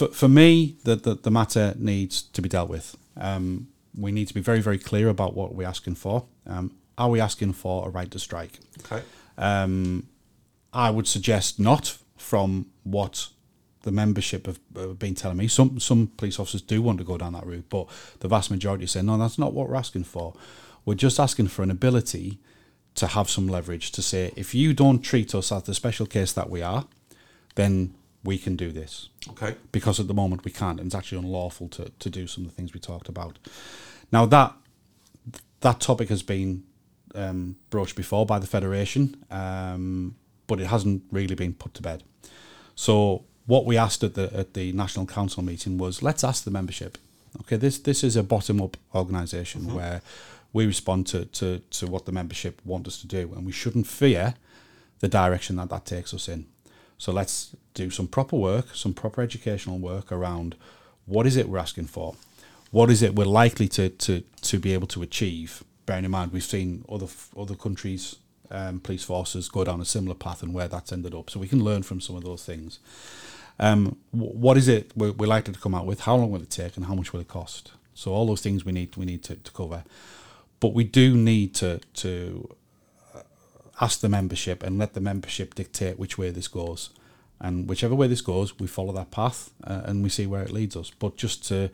for, 0.00 0.08
for 0.08 0.28
me, 0.28 0.76
the, 0.84 0.96
the, 0.96 1.14
the 1.14 1.30
matter 1.30 1.74
needs 1.76 2.22
to 2.22 2.40
be 2.40 2.48
dealt 2.48 2.70
with. 2.70 2.96
Um, 3.18 3.68
we 3.94 4.12
need 4.12 4.28
to 4.28 4.34
be 4.34 4.40
very 4.40 4.60
very 4.60 4.78
clear 4.78 5.08
about 5.08 5.34
what 5.34 5.54
we're 5.54 5.68
asking 5.68 5.96
for. 5.96 6.24
Um, 6.46 6.76
are 6.96 7.10
we 7.10 7.20
asking 7.20 7.52
for 7.52 7.86
a 7.86 7.90
right 7.90 8.10
to 8.10 8.18
strike? 8.18 8.58
Okay. 8.80 9.02
Um, 9.36 10.06
I 10.72 10.90
would 10.90 11.06
suggest 11.06 11.60
not 11.60 11.98
from 12.16 12.66
what 12.84 13.28
the 13.82 13.92
membership 13.92 14.46
have, 14.46 14.60
have 14.74 14.98
been 14.98 15.14
telling 15.14 15.36
me. 15.36 15.48
Some 15.48 15.78
some 15.80 16.12
police 16.16 16.40
officers 16.40 16.62
do 16.62 16.80
want 16.80 16.98
to 16.98 17.04
go 17.04 17.18
down 17.18 17.34
that 17.34 17.44
route, 17.44 17.68
but 17.68 17.86
the 18.20 18.28
vast 18.28 18.50
majority 18.50 18.86
say 18.86 19.02
no, 19.02 19.18
that's 19.18 19.38
not 19.38 19.52
what 19.52 19.68
we're 19.68 19.76
asking 19.76 20.04
for. 20.04 20.32
We're 20.86 20.94
just 20.94 21.20
asking 21.20 21.48
for 21.48 21.62
an 21.62 21.70
ability 21.70 22.38
to 22.94 23.06
have 23.08 23.28
some 23.28 23.48
leverage 23.48 23.90
to 23.92 24.02
say 24.02 24.32
if 24.34 24.54
you 24.54 24.72
don't 24.72 25.00
treat 25.00 25.34
us 25.34 25.52
as 25.52 25.64
the 25.64 25.74
special 25.74 26.06
case 26.06 26.32
that 26.32 26.48
we 26.48 26.62
are, 26.62 26.86
then 27.54 27.94
we 28.22 28.36
can 28.38 28.54
do 28.56 28.70
this 28.70 29.08
Okay. 29.30 29.54
because 29.72 29.98
at 29.98 30.06
the 30.08 30.14
moment 30.14 30.44
we 30.44 30.50
can't, 30.50 30.78
and 30.78 30.86
it's 30.88 30.94
actually 30.94 31.18
unlawful 31.18 31.68
to, 31.68 31.90
to 31.98 32.10
do 32.10 32.26
some 32.26 32.44
of 32.44 32.50
the 32.50 32.54
things 32.56 32.74
we 32.74 32.80
talked 32.80 33.08
about. 33.08 33.38
Now 34.12 34.26
that 34.26 34.54
that 35.60 35.80
topic 35.80 36.08
has 36.08 36.22
been 36.22 36.64
um, 37.14 37.56
broached 37.70 37.96
before 37.96 38.24
by 38.26 38.38
the 38.38 38.46
federation, 38.46 39.24
um, 39.30 40.16
but 40.46 40.60
it 40.60 40.66
hasn't 40.66 41.02
really 41.10 41.34
been 41.34 41.54
put 41.54 41.74
to 41.74 41.82
bed. 41.82 42.02
So 42.74 43.24
what 43.46 43.66
we 43.66 43.76
asked 43.76 44.02
at 44.04 44.14
the 44.14 44.30
at 44.36 44.54
the 44.54 44.72
national 44.72 45.06
council 45.06 45.42
meeting 45.42 45.78
was 45.78 46.02
let's 46.02 46.24
ask 46.24 46.44
the 46.44 46.50
membership. 46.50 46.98
Okay, 47.42 47.56
this 47.56 47.78
this 47.78 48.02
is 48.04 48.16
a 48.16 48.22
bottom 48.22 48.60
up 48.60 48.76
organisation 48.94 49.74
where 49.74 50.02
we 50.52 50.66
respond 50.66 51.06
to, 51.08 51.24
to 51.26 51.58
to 51.70 51.86
what 51.86 52.04
the 52.06 52.12
membership 52.12 52.60
want 52.64 52.86
us 52.86 53.00
to 53.00 53.06
do, 53.06 53.32
and 53.36 53.46
we 53.46 53.52
shouldn't 53.52 53.86
fear 53.86 54.34
the 55.00 55.08
direction 55.08 55.56
that 55.56 55.68
that 55.70 55.84
takes 55.86 56.12
us 56.12 56.28
in. 56.28 56.46
So 57.00 57.12
let's 57.12 57.56
do 57.72 57.88
some 57.88 58.06
proper 58.06 58.36
work, 58.36 58.74
some 58.74 58.92
proper 58.92 59.22
educational 59.22 59.78
work 59.78 60.12
around 60.12 60.54
what 61.06 61.26
is 61.26 61.34
it 61.34 61.48
we're 61.48 61.58
asking 61.58 61.86
for, 61.86 62.14
what 62.72 62.90
is 62.90 63.00
it 63.00 63.14
we're 63.14 63.24
likely 63.24 63.68
to 63.68 63.88
to, 63.88 64.22
to 64.42 64.58
be 64.58 64.74
able 64.74 64.86
to 64.88 65.02
achieve. 65.02 65.64
Bearing 65.86 66.04
in 66.04 66.10
mind 66.10 66.30
we've 66.30 66.44
seen 66.44 66.84
other 66.94 67.06
other 67.34 67.56
countries 67.56 68.16
um, 68.50 68.80
police 68.80 69.02
forces 69.02 69.48
go 69.48 69.64
down 69.64 69.80
a 69.80 69.84
similar 69.86 70.14
path 70.14 70.42
and 70.42 70.52
where 70.52 70.68
that's 70.68 70.92
ended 70.92 71.14
up, 71.14 71.30
so 71.30 71.40
we 71.40 71.48
can 71.48 71.64
learn 71.64 71.82
from 71.82 72.00
some 72.02 72.16
of 72.16 72.22
those 72.22 72.44
things. 72.44 72.78
Um, 73.58 73.96
wh- 74.10 74.36
what 74.44 74.58
is 74.58 74.68
it 74.68 74.92
we're, 74.94 75.12
we're 75.12 75.34
likely 75.36 75.54
to 75.54 75.60
come 75.60 75.74
out 75.74 75.86
with? 75.86 76.00
How 76.00 76.16
long 76.16 76.30
will 76.30 76.42
it 76.42 76.50
take, 76.50 76.76
and 76.76 76.84
how 76.84 76.94
much 76.94 77.14
will 77.14 77.20
it 77.20 77.28
cost? 77.28 77.72
So 77.94 78.12
all 78.12 78.26
those 78.26 78.42
things 78.42 78.66
we 78.66 78.72
need 78.72 78.94
we 78.96 79.06
need 79.06 79.22
to, 79.22 79.36
to 79.36 79.50
cover, 79.52 79.84
but 80.60 80.74
we 80.74 80.84
do 80.84 81.16
need 81.16 81.54
to 81.54 81.80
to 81.94 82.56
ask 83.80 84.00
the 84.00 84.08
membership 84.08 84.62
and 84.62 84.78
let 84.78 84.94
the 84.94 85.00
membership 85.00 85.54
dictate 85.54 85.98
which 85.98 86.18
way 86.18 86.30
this 86.30 86.48
goes. 86.48 86.90
And 87.40 87.68
whichever 87.68 87.94
way 87.94 88.06
this 88.06 88.20
goes, 88.20 88.58
we 88.58 88.66
follow 88.66 88.92
that 88.92 89.10
path 89.10 89.50
uh, 89.64 89.82
and 89.84 90.02
we 90.02 90.10
see 90.10 90.26
where 90.26 90.42
it 90.42 90.50
leads 90.50 90.76
us. 90.76 90.90
But 90.90 91.16
just 91.16 91.46
to 91.48 91.70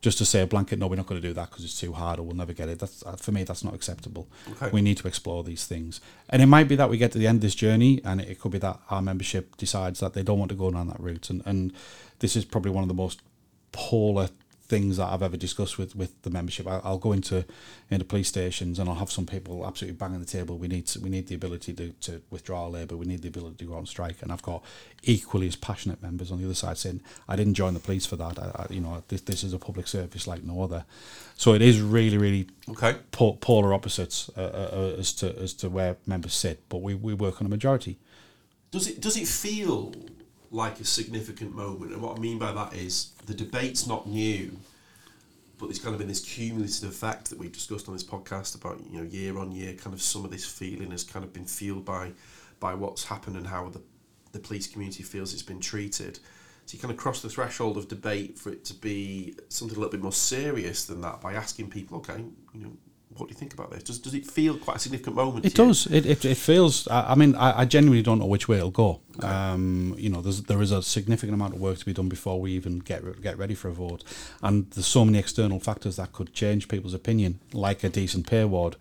just 0.00 0.18
to 0.18 0.24
say 0.24 0.40
a 0.40 0.46
blanket, 0.46 0.80
no, 0.80 0.88
we're 0.88 0.96
not 0.96 1.06
going 1.06 1.20
to 1.20 1.26
do 1.26 1.32
that 1.34 1.48
because 1.48 1.64
it's 1.64 1.78
too 1.78 1.92
hard 1.92 2.18
or 2.18 2.24
we'll 2.24 2.34
never 2.34 2.52
get 2.52 2.68
it. 2.68 2.80
That's 2.80 3.04
uh, 3.06 3.14
for 3.16 3.30
me, 3.30 3.44
that's 3.44 3.62
not 3.62 3.72
acceptable. 3.72 4.26
Okay. 4.50 4.70
We 4.72 4.82
need 4.82 4.96
to 4.96 5.06
explore 5.06 5.44
these 5.44 5.64
things, 5.64 6.00
and 6.28 6.42
it 6.42 6.46
might 6.46 6.66
be 6.66 6.74
that 6.76 6.90
we 6.90 6.96
get 6.96 7.12
to 7.12 7.18
the 7.18 7.28
end 7.28 7.36
of 7.36 7.42
this 7.42 7.54
journey, 7.54 8.00
and 8.04 8.20
it 8.20 8.40
could 8.40 8.50
be 8.50 8.58
that 8.58 8.80
our 8.90 9.00
membership 9.00 9.56
decides 9.56 10.00
that 10.00 10.14
they 10.14 10.24
don't 10.24 10.40
want 10.40 10.50
to 10.50 10.56
go 10.56 10.70
down 10.70 10.88
that 10.88 10.98
route. 10.98 11.30
And 11.30 11.42
and 11.46 11.72
this 12.18 12.34
is 12.34 12.44
probably 12.44 12.72
one 12.72 12.82
of 12.82 12.88
the 12.88 12.94
most 12.94 13.22
polar 13.70 14.28
things 14.72 14.96
that 14.96 15.08
I've 15.12 15.22
ever 15.22 15.36
discussed 15.36 15.76
with, 15.76 15.94
with 15.94 16.12
the 16.22 16.30
membership. 16.30 16.66
I, 16.66 16.80
I'll 16.82 17.04
go 17.08 17.12
into 17.12 17.44
into 17.90 18.06
police 18.06 18.28
stations 18.28 18.78
and 18.78 18.88
I'll 18.88 19.02
have 19.04 19.12
some 19.18 19.26
people 19.26 19.66
absolutely 19.66 19.98
banging 19.98 20.20
the 20.20 20.32
table. 20.38 20.56
We 20.56 20.68
need 20.74 20.86
to, 20.92 21.00
we 21.04 21.10
need 21.10 21.26
the 21.26 21.34
ability 21.34 21.74
to, 21.74 21.86
to 22.06 22.22
withdraw 22.30 22.64
our 22.64 22.70
labour. 22.70 22.96
We 22.96 23.04
need 23.04 23.20
the 23.20 23.28
ability 23.28 23.56
to 23.58 23.64
go 23.66 23.74
on 23.74 23.84
strike. 23.84 24.22
And 24.22 24.32
I've 24.32 24.40
got 24.50 24.64
equally 25.02 25.46
as 25.46 25.56
passionate 25.56 26.00
members 26.02 26.32
on 26.32 26.38
the 26.38 26.46
other 26.46 26.54
side 26.64 26.78
saying, 26.78 27.00
"I 27.28 27.36
didn't 27.36 27.56
join 27.62 27.74
the 27.74 27.80
police 27.88 28.06
for 28.06 28.16
that. 28.16 28.38
I, 28.38 28.46
I, 28.60 28.66
you 28.76 28.80
know, 28.80 29.02
this 29.08 29.20
this 29.20 29.44
is 29.44 29.52
a 29.52 29.58
public 29.58 29.86
service 29.86 30.26
like 30.26 30.42
no 30.42 30.62
other." 30.62 30.84
So 31.36 31.52
it 31.52 31.60
is 31.60 31.76
really 31.82 32.18
really 32.26 32.46
Okay. 32.70 32.92
po- 33.18 33.36
polar 33.48 33.74
opposites 33.74 34.30
uh, 34.36 34.40
uh, 34.40 34.70
uh, 34.72 35.00
as 35.02 35.12
to 35.20 35.26
as 35.38 35.52
to 35.60 35.68
where 35.68 35.96
members 36.06 36.32
sit. 36.32 36.56
But 36.70 36.78
we, 36.86 36.94
we 36.94 37.12
work 37.12 37.40
on 37.40 37.46
a 37.46 37.50
majority. 37.50 37.98
Does 38.70 38.86
it 38.86 39.02
does 39.02 39.16
it 39.18 39.28
feel 39.28 39.92
like 40.52 40.78
a 40.78 40.84
significant 40.84 41.54
moment? 41.54 41.92
And 41.92 42.00
what 42.00 42.16
I 42.16 42.20
mean 42.20 42.38
by 42.38 42.52
that 42.52 42.74
is 42.74 43.12
the 43.26 43.34
debate's 43.34 43.86
not 43.86 44.06
new, 44.06 44.56
but 45.58 45.66
there's 45.66 45.80
kind 45.80 45.94
of 45.94 45.98
been 45.98 46.08
this 46.08 46.24
cumulative 46.24 46.88
effect 46.88 47.30
that 47.30 47.38
we've 47.38 47.52
discussed 47.52 47.88
on 47.88 47.94
this 47.94 48.04
podcast 48.04 48.54
about 48.54 48.80
you 48.90 48.98
know 48.98 49.04
year 49.04 49.38
on 49.38 49.50
year. 49.50 49.74
Kind 49.74 49.94
of 49.94 50.02
some 50.02 50.24
of 50.24 50.30
this 50.30 50.44
feeling 50.44 50.90
has 50.90 51.02
kind 51.02 51.24
of 51.24 51.32
been 51.32 51.46
fueled 51.46 51.84
by 51.84 52.12
by 52.60 52.74
what's 52.74 53.04
happened 53.04 53.36
and 53.36 53.46
how 53.46 53.68
the 53.68 53.80
the 54.32 54.38
police 54.38 54.66
community 54.66 55.02
feels 55.02 55.32
it's 55.32 55.42
been 55.42 55.60
treated. 55.60 56.18
So 56.66 56.76
you 56.76 56.80
kind 56.80 56.92
of 56.92 56.96
cross 56.96 57.22
the 57.22 57.28
threshold 57.28 57.76
of 57.76 57.88
debate 57.88 58.38
for 58.38 58.50
it 58.50 58.64
to 58.66 58.74
be 58.74 59.34
something 59.48 59.76
a 59.76 59.80
little 59.80 59.90
bit 59.90 60.02
more 60.02 60.12
serious 60.12 60.84
than 60.84 61.00
that 61.00 61.20
by 61.20 61.34
asking 61.34 61.70
people, 61.70 61.98
okay, 61.98 62.24
you 62.54 62.60
know, 62.60 62.72
what 63.16 63.28
do 63.28 63.32
you 63.32 63.38
think 63.38 63.52
about 63.54 63.70
this? 63.70 63.82
Does 63.82 63.98
does 63.98 64.14
it 64.14 64.26
feel 64.26 64.56
quite 64.56 64.76
a 64.76 64.80
significant 64.80 65.16
moment? 65.16 65.44
It 65.44 65.54
does. 65.54 65.86
It, 65.86 66.06
it, 66.06 66.24
it 66.24 66.36
feels. 66.36 66.88
I, 66.88 67.12
I 67.12 67.14
mean, 67.14 67.34
I, 67.36 67.60
I 67.60 67.64
genuinely 67.64 68.02
don't 68.02 68.18
know 68.18 68.26
which 68.26 68.48
way 68.48 68.56
it'll 68.56 68.70
go. 68.70 69.00
Um, 69.20 69.94
you 69.98 70.08
know, 70.08 70.20
there's 70.20 70.42
there 70.42 70.62
is 70.62 70.72
a 70.72 70.82
significant 70.82 71.34
amount 71.34 71.54
of 71.54 71.60
work 71.60 71.78
to 71.78 71.84
be 71.84 71.92
done 71.92 72.08
before 72.08 72.40
we 72.40 72.52
even 72.52 72.78
get 72.78 73.22
get 73.22 73.36
ready 73.38 73.54
for 73.54 73.68
a 73.68 73.72
vote, 73.72 74.04
and 74.42 74.70
there's 74.70 74.86
so 74.86 75.04
many 75.04 75.18
external 75.18 75.60
factors 75.60 75.96
that 75.96 76.12
could 76.12 76.32
change 76.32 76.68
people's 76.68 76.94
opinion, 76.94 77.40
like 77.52 77.84
a 77.84 77.88
decent 77.88 78.26
pay 78.26 78.40
award, 78.40 78.76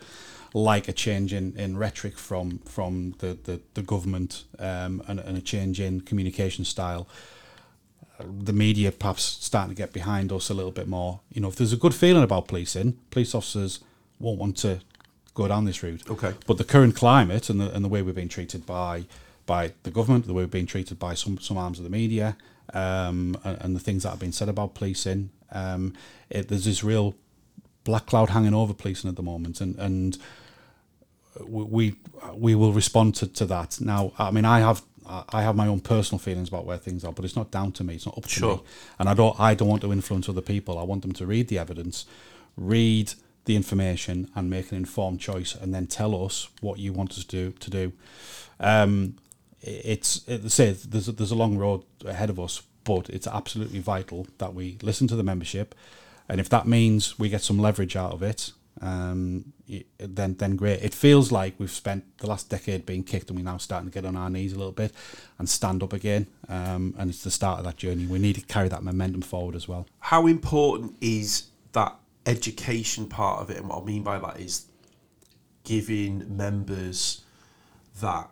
like 0.53 0.87
a 0.87 0.93
change 0.93 1.33
in, 1.33 1.53
in 1.57 1.77
rhetoric 1.77 2.17
from 2.17 2.59
from 2.59 3.15
the 3.19 3.37
the, 3.43 3.61
the 3.73 3.81
government, 3.81 4.45
um, 4.59 5.03
and, 5.07 5.19
and 5.19 5.37
a 5.37 5.41
change 5.41 5.79
in 5.79 6.01
communication 6.01 6.65
style. 6.65 7.07
the 8.23 8.53
media 8.53 8.91
perhaps 8.91 9.23
starting 9.23 9.75
to 9.75 9.81
get 9.81 9.93
behind 9.93 10.31
us 10.31 10.49
a 10.49 10.53
little 10.53 10.71
bit 10.71 10.87
more. 10.87 11.21
You 11.33 11.41
know, 11.41 11.47
if 11.47 11.55
there's 11.55 11.73
a 11.73 11.77
good 11.77 11.93
feeling 11.93 12.23
about 12.23 12.47
policing, 12.47 12.97
police 13.09 13.33
officers 13.35 13.79
won't 14.21 14.39
want 14.39 14.57
to 14.57 14.79
go 15.33 15.47
down 15.47 15.65
this 15.65 15.81
route. 15.83 16.09
Okay. 16.09 16.33
But 16.45 16.57
the 16.57 16.63
current 16.63 16.95
climate 16.95 17.49
and 17.49 17.59
the 17.59 17.73
and 17.73 17.83
the 17.83 17.89
way 17.89 18.01
we're 18.01 18.13
being 18.13 18.29
treated 18.29 18.65
by 18.65 19.05
by 19.45 19.73
the 19.83 19.91
government, 19.91 20.27
the 20.27 20.33
way 20.33 20.43
we're 20.43 20.47
being 20.47 20.65
treated 20.65 20.99
by 20.99 21.13
some 21.13 21.39
some 21.39 21.57
arms 21.57 21.77
of 21.79 21.83
the 21.83 21.89
media, 21.89 22.37
um, 22.73 23.37
and, 23.43 23.57
and 23.61 23.75
the 23.75 23.79
things 23.79 24.03
that 24.03 24.09
have 24.09 24.19
been 24.19 24.31
said 24.31 24.49
about 24.49 24.73
policing, 24.75 25.29
um, 25.51 25.93
it, 26.29 26.47
there's 26.47 26.65
this 26.65 26.83
real 26.83 27.15
black 27.83 28.05
cloud 28.05 28.29
hanging 28.29 28.53
over 28.53 28.73
policing 28.73 29.09
at 29.09 29.15
the 29.15 29.23
moment, 29.23 29.61
and 29.61 29.75
and 29.77 30.17
we 31.45 31.95
we 32.33 32.55
will 32.55 32.73
respond 32.73 33.15
to, 33.15 33.27
to 33.27 33.45
that. 33.45 33.79
Now, 33.81 34.11
I 34.19 34.31
mean, 34.31 34.45
I 34.45 34.59
have 34.59 34.83
I 35.07 35.41
have 35.41 35.55
my 35.55 35.67
own 35.67 35.79
personal 35.81 36.19
feelings 36.19 36.47
about 36.49 36.65
where 36.65 36.77
things 36.77 37.03
are, 37.03 37.11
but 37.11 37.25
it's 37.25 37.35
not 37.35 37.51
down 37.51 37.71
to 37.73 37.83
me. 37.83 37.95
It's 37.95 38.05
not 38.05 38.17
up 38.17 38.23
to 38.23 38.29
Sure. 38.29 38.55
me, 38.57 38.63
and 38.99 39.09
I 39.09 39.13
don't 39.13 39.39
I 39.39 39.55
don't 39.55 39.67
want 39.67 39.81
to 39.81 39.91
influence 39.91 40.29
other 40.29 40.41
people. 40.41 40.77
I 40.77 40.83
want 40.83 41.01
them 41.01 41.13
to 41.13 41.25
read 41.25 41.47
the 41.47 41.57
evidence, 41.57 42.05
read 42.55 43.13
the 43.45 43.55
information, 43.55 44.29
and 44.35 44.49
make 44.49 44.71
an 44.71 44.77
informed 44.77 45.19
choice, 45.19 45.55
and 45.55 45.73
then 45.73 45.87
tell 45.87 46.23
us 46.23 46.49
what 46.61 46.79
you 46.79 46.93
want 46.93 47.11
us 47.11 47.23
to 47.25 47.27
do. 47.27 47.51
To 47.51 47.69
do. 47.69 47.93
Um, 48.59 49.17
it's 49.61 50.27
it, 50.27 50.49
say 50.51 50.71
there's 50.71 51.07
a, 51.07 51.11
there's 51.11 51.31
a 51.31 51.35
long 51.35 51.57
road 51.57 51.83
ahead 52.05 52.29
of 52.29 52.39
us, 52.39 52.61
but 52.83 53.09
it's 53.09 53.27
absolutely 53.27 53.79
vital 53.79 54.27
that 54.37 54.53
we 54.53 54.77
listen 54.81 55.07
to 55.07 55.15
the 55.15 55.23
membership, 55.23 55.75
and 56.29 56.39
if 56.39 56.49
that 56.49 56.67
means 56.67 57.19
we 57.19 57.29
get 57.29 57.41
some 57.41 57.59
leverage 57.59 57.95
out 57.95 58.13
of 58.13 58.23
it, 58.23 58.51
um, 58.81 59.53
then 59.99 60.35
then 60.35 60.55
great. 60.55 60.81
It 60.81 60.93
feels 60.93 61.31
like 61.31 61.55
we've 61.57 61.71
spent 61.71 62.17
the 62.17 62.27
last 62.27 62.49
decade 62.49 62.85
being 62.85 63.03
kicked, 63.03 63.29
and 63.29 63.37
we're 63.37 63.45
now 63.45 63.57
starting 63.57 63.89
to 63.89 63.93
get 63.93 64.05
on 64.05 64.15
our 64.15 64.29
knees 64.29 64.53
a 64.53 64.57
little 64.57 64.71
bit 64.71 64.91
and 65.37 65.49
stand 65.49 65.83
up 65.83 65.93
again. 65.93 66.27
Um, 66.49 66.95
and 66.97 67.09
it's 67.09 67.23
the 67.23 67.31
start 67.31 67.59
of 67.59 67.65
that 67.65 67.77
journey. 67.77 68.05
We 68.05 68.19
need 68.19 68.35
to 68.35 68.41
carry 68.41 68.69
that 68.69 68.83
momentum 68.83 69.21
forward 69.21 69.55
as 69.55 69.67
well. 69.67 69.87
how 69.99 70.27
important 70.27 70.95
is 71.01 71.47
that 71.73 71.95
education 72.25 73.07
part 73.07 73.41
of 73.41 73.49
it? 73.49 73.57
And 73.57 73.69
what 73.69 73.81
I 73.81 73.85
mean 73.85 74.03
by 74.03 74.19
that 74.19 74.39
is 74.39 74.65
giving 75.63 76.35
members 76.35 77.23
that 78.01 78.29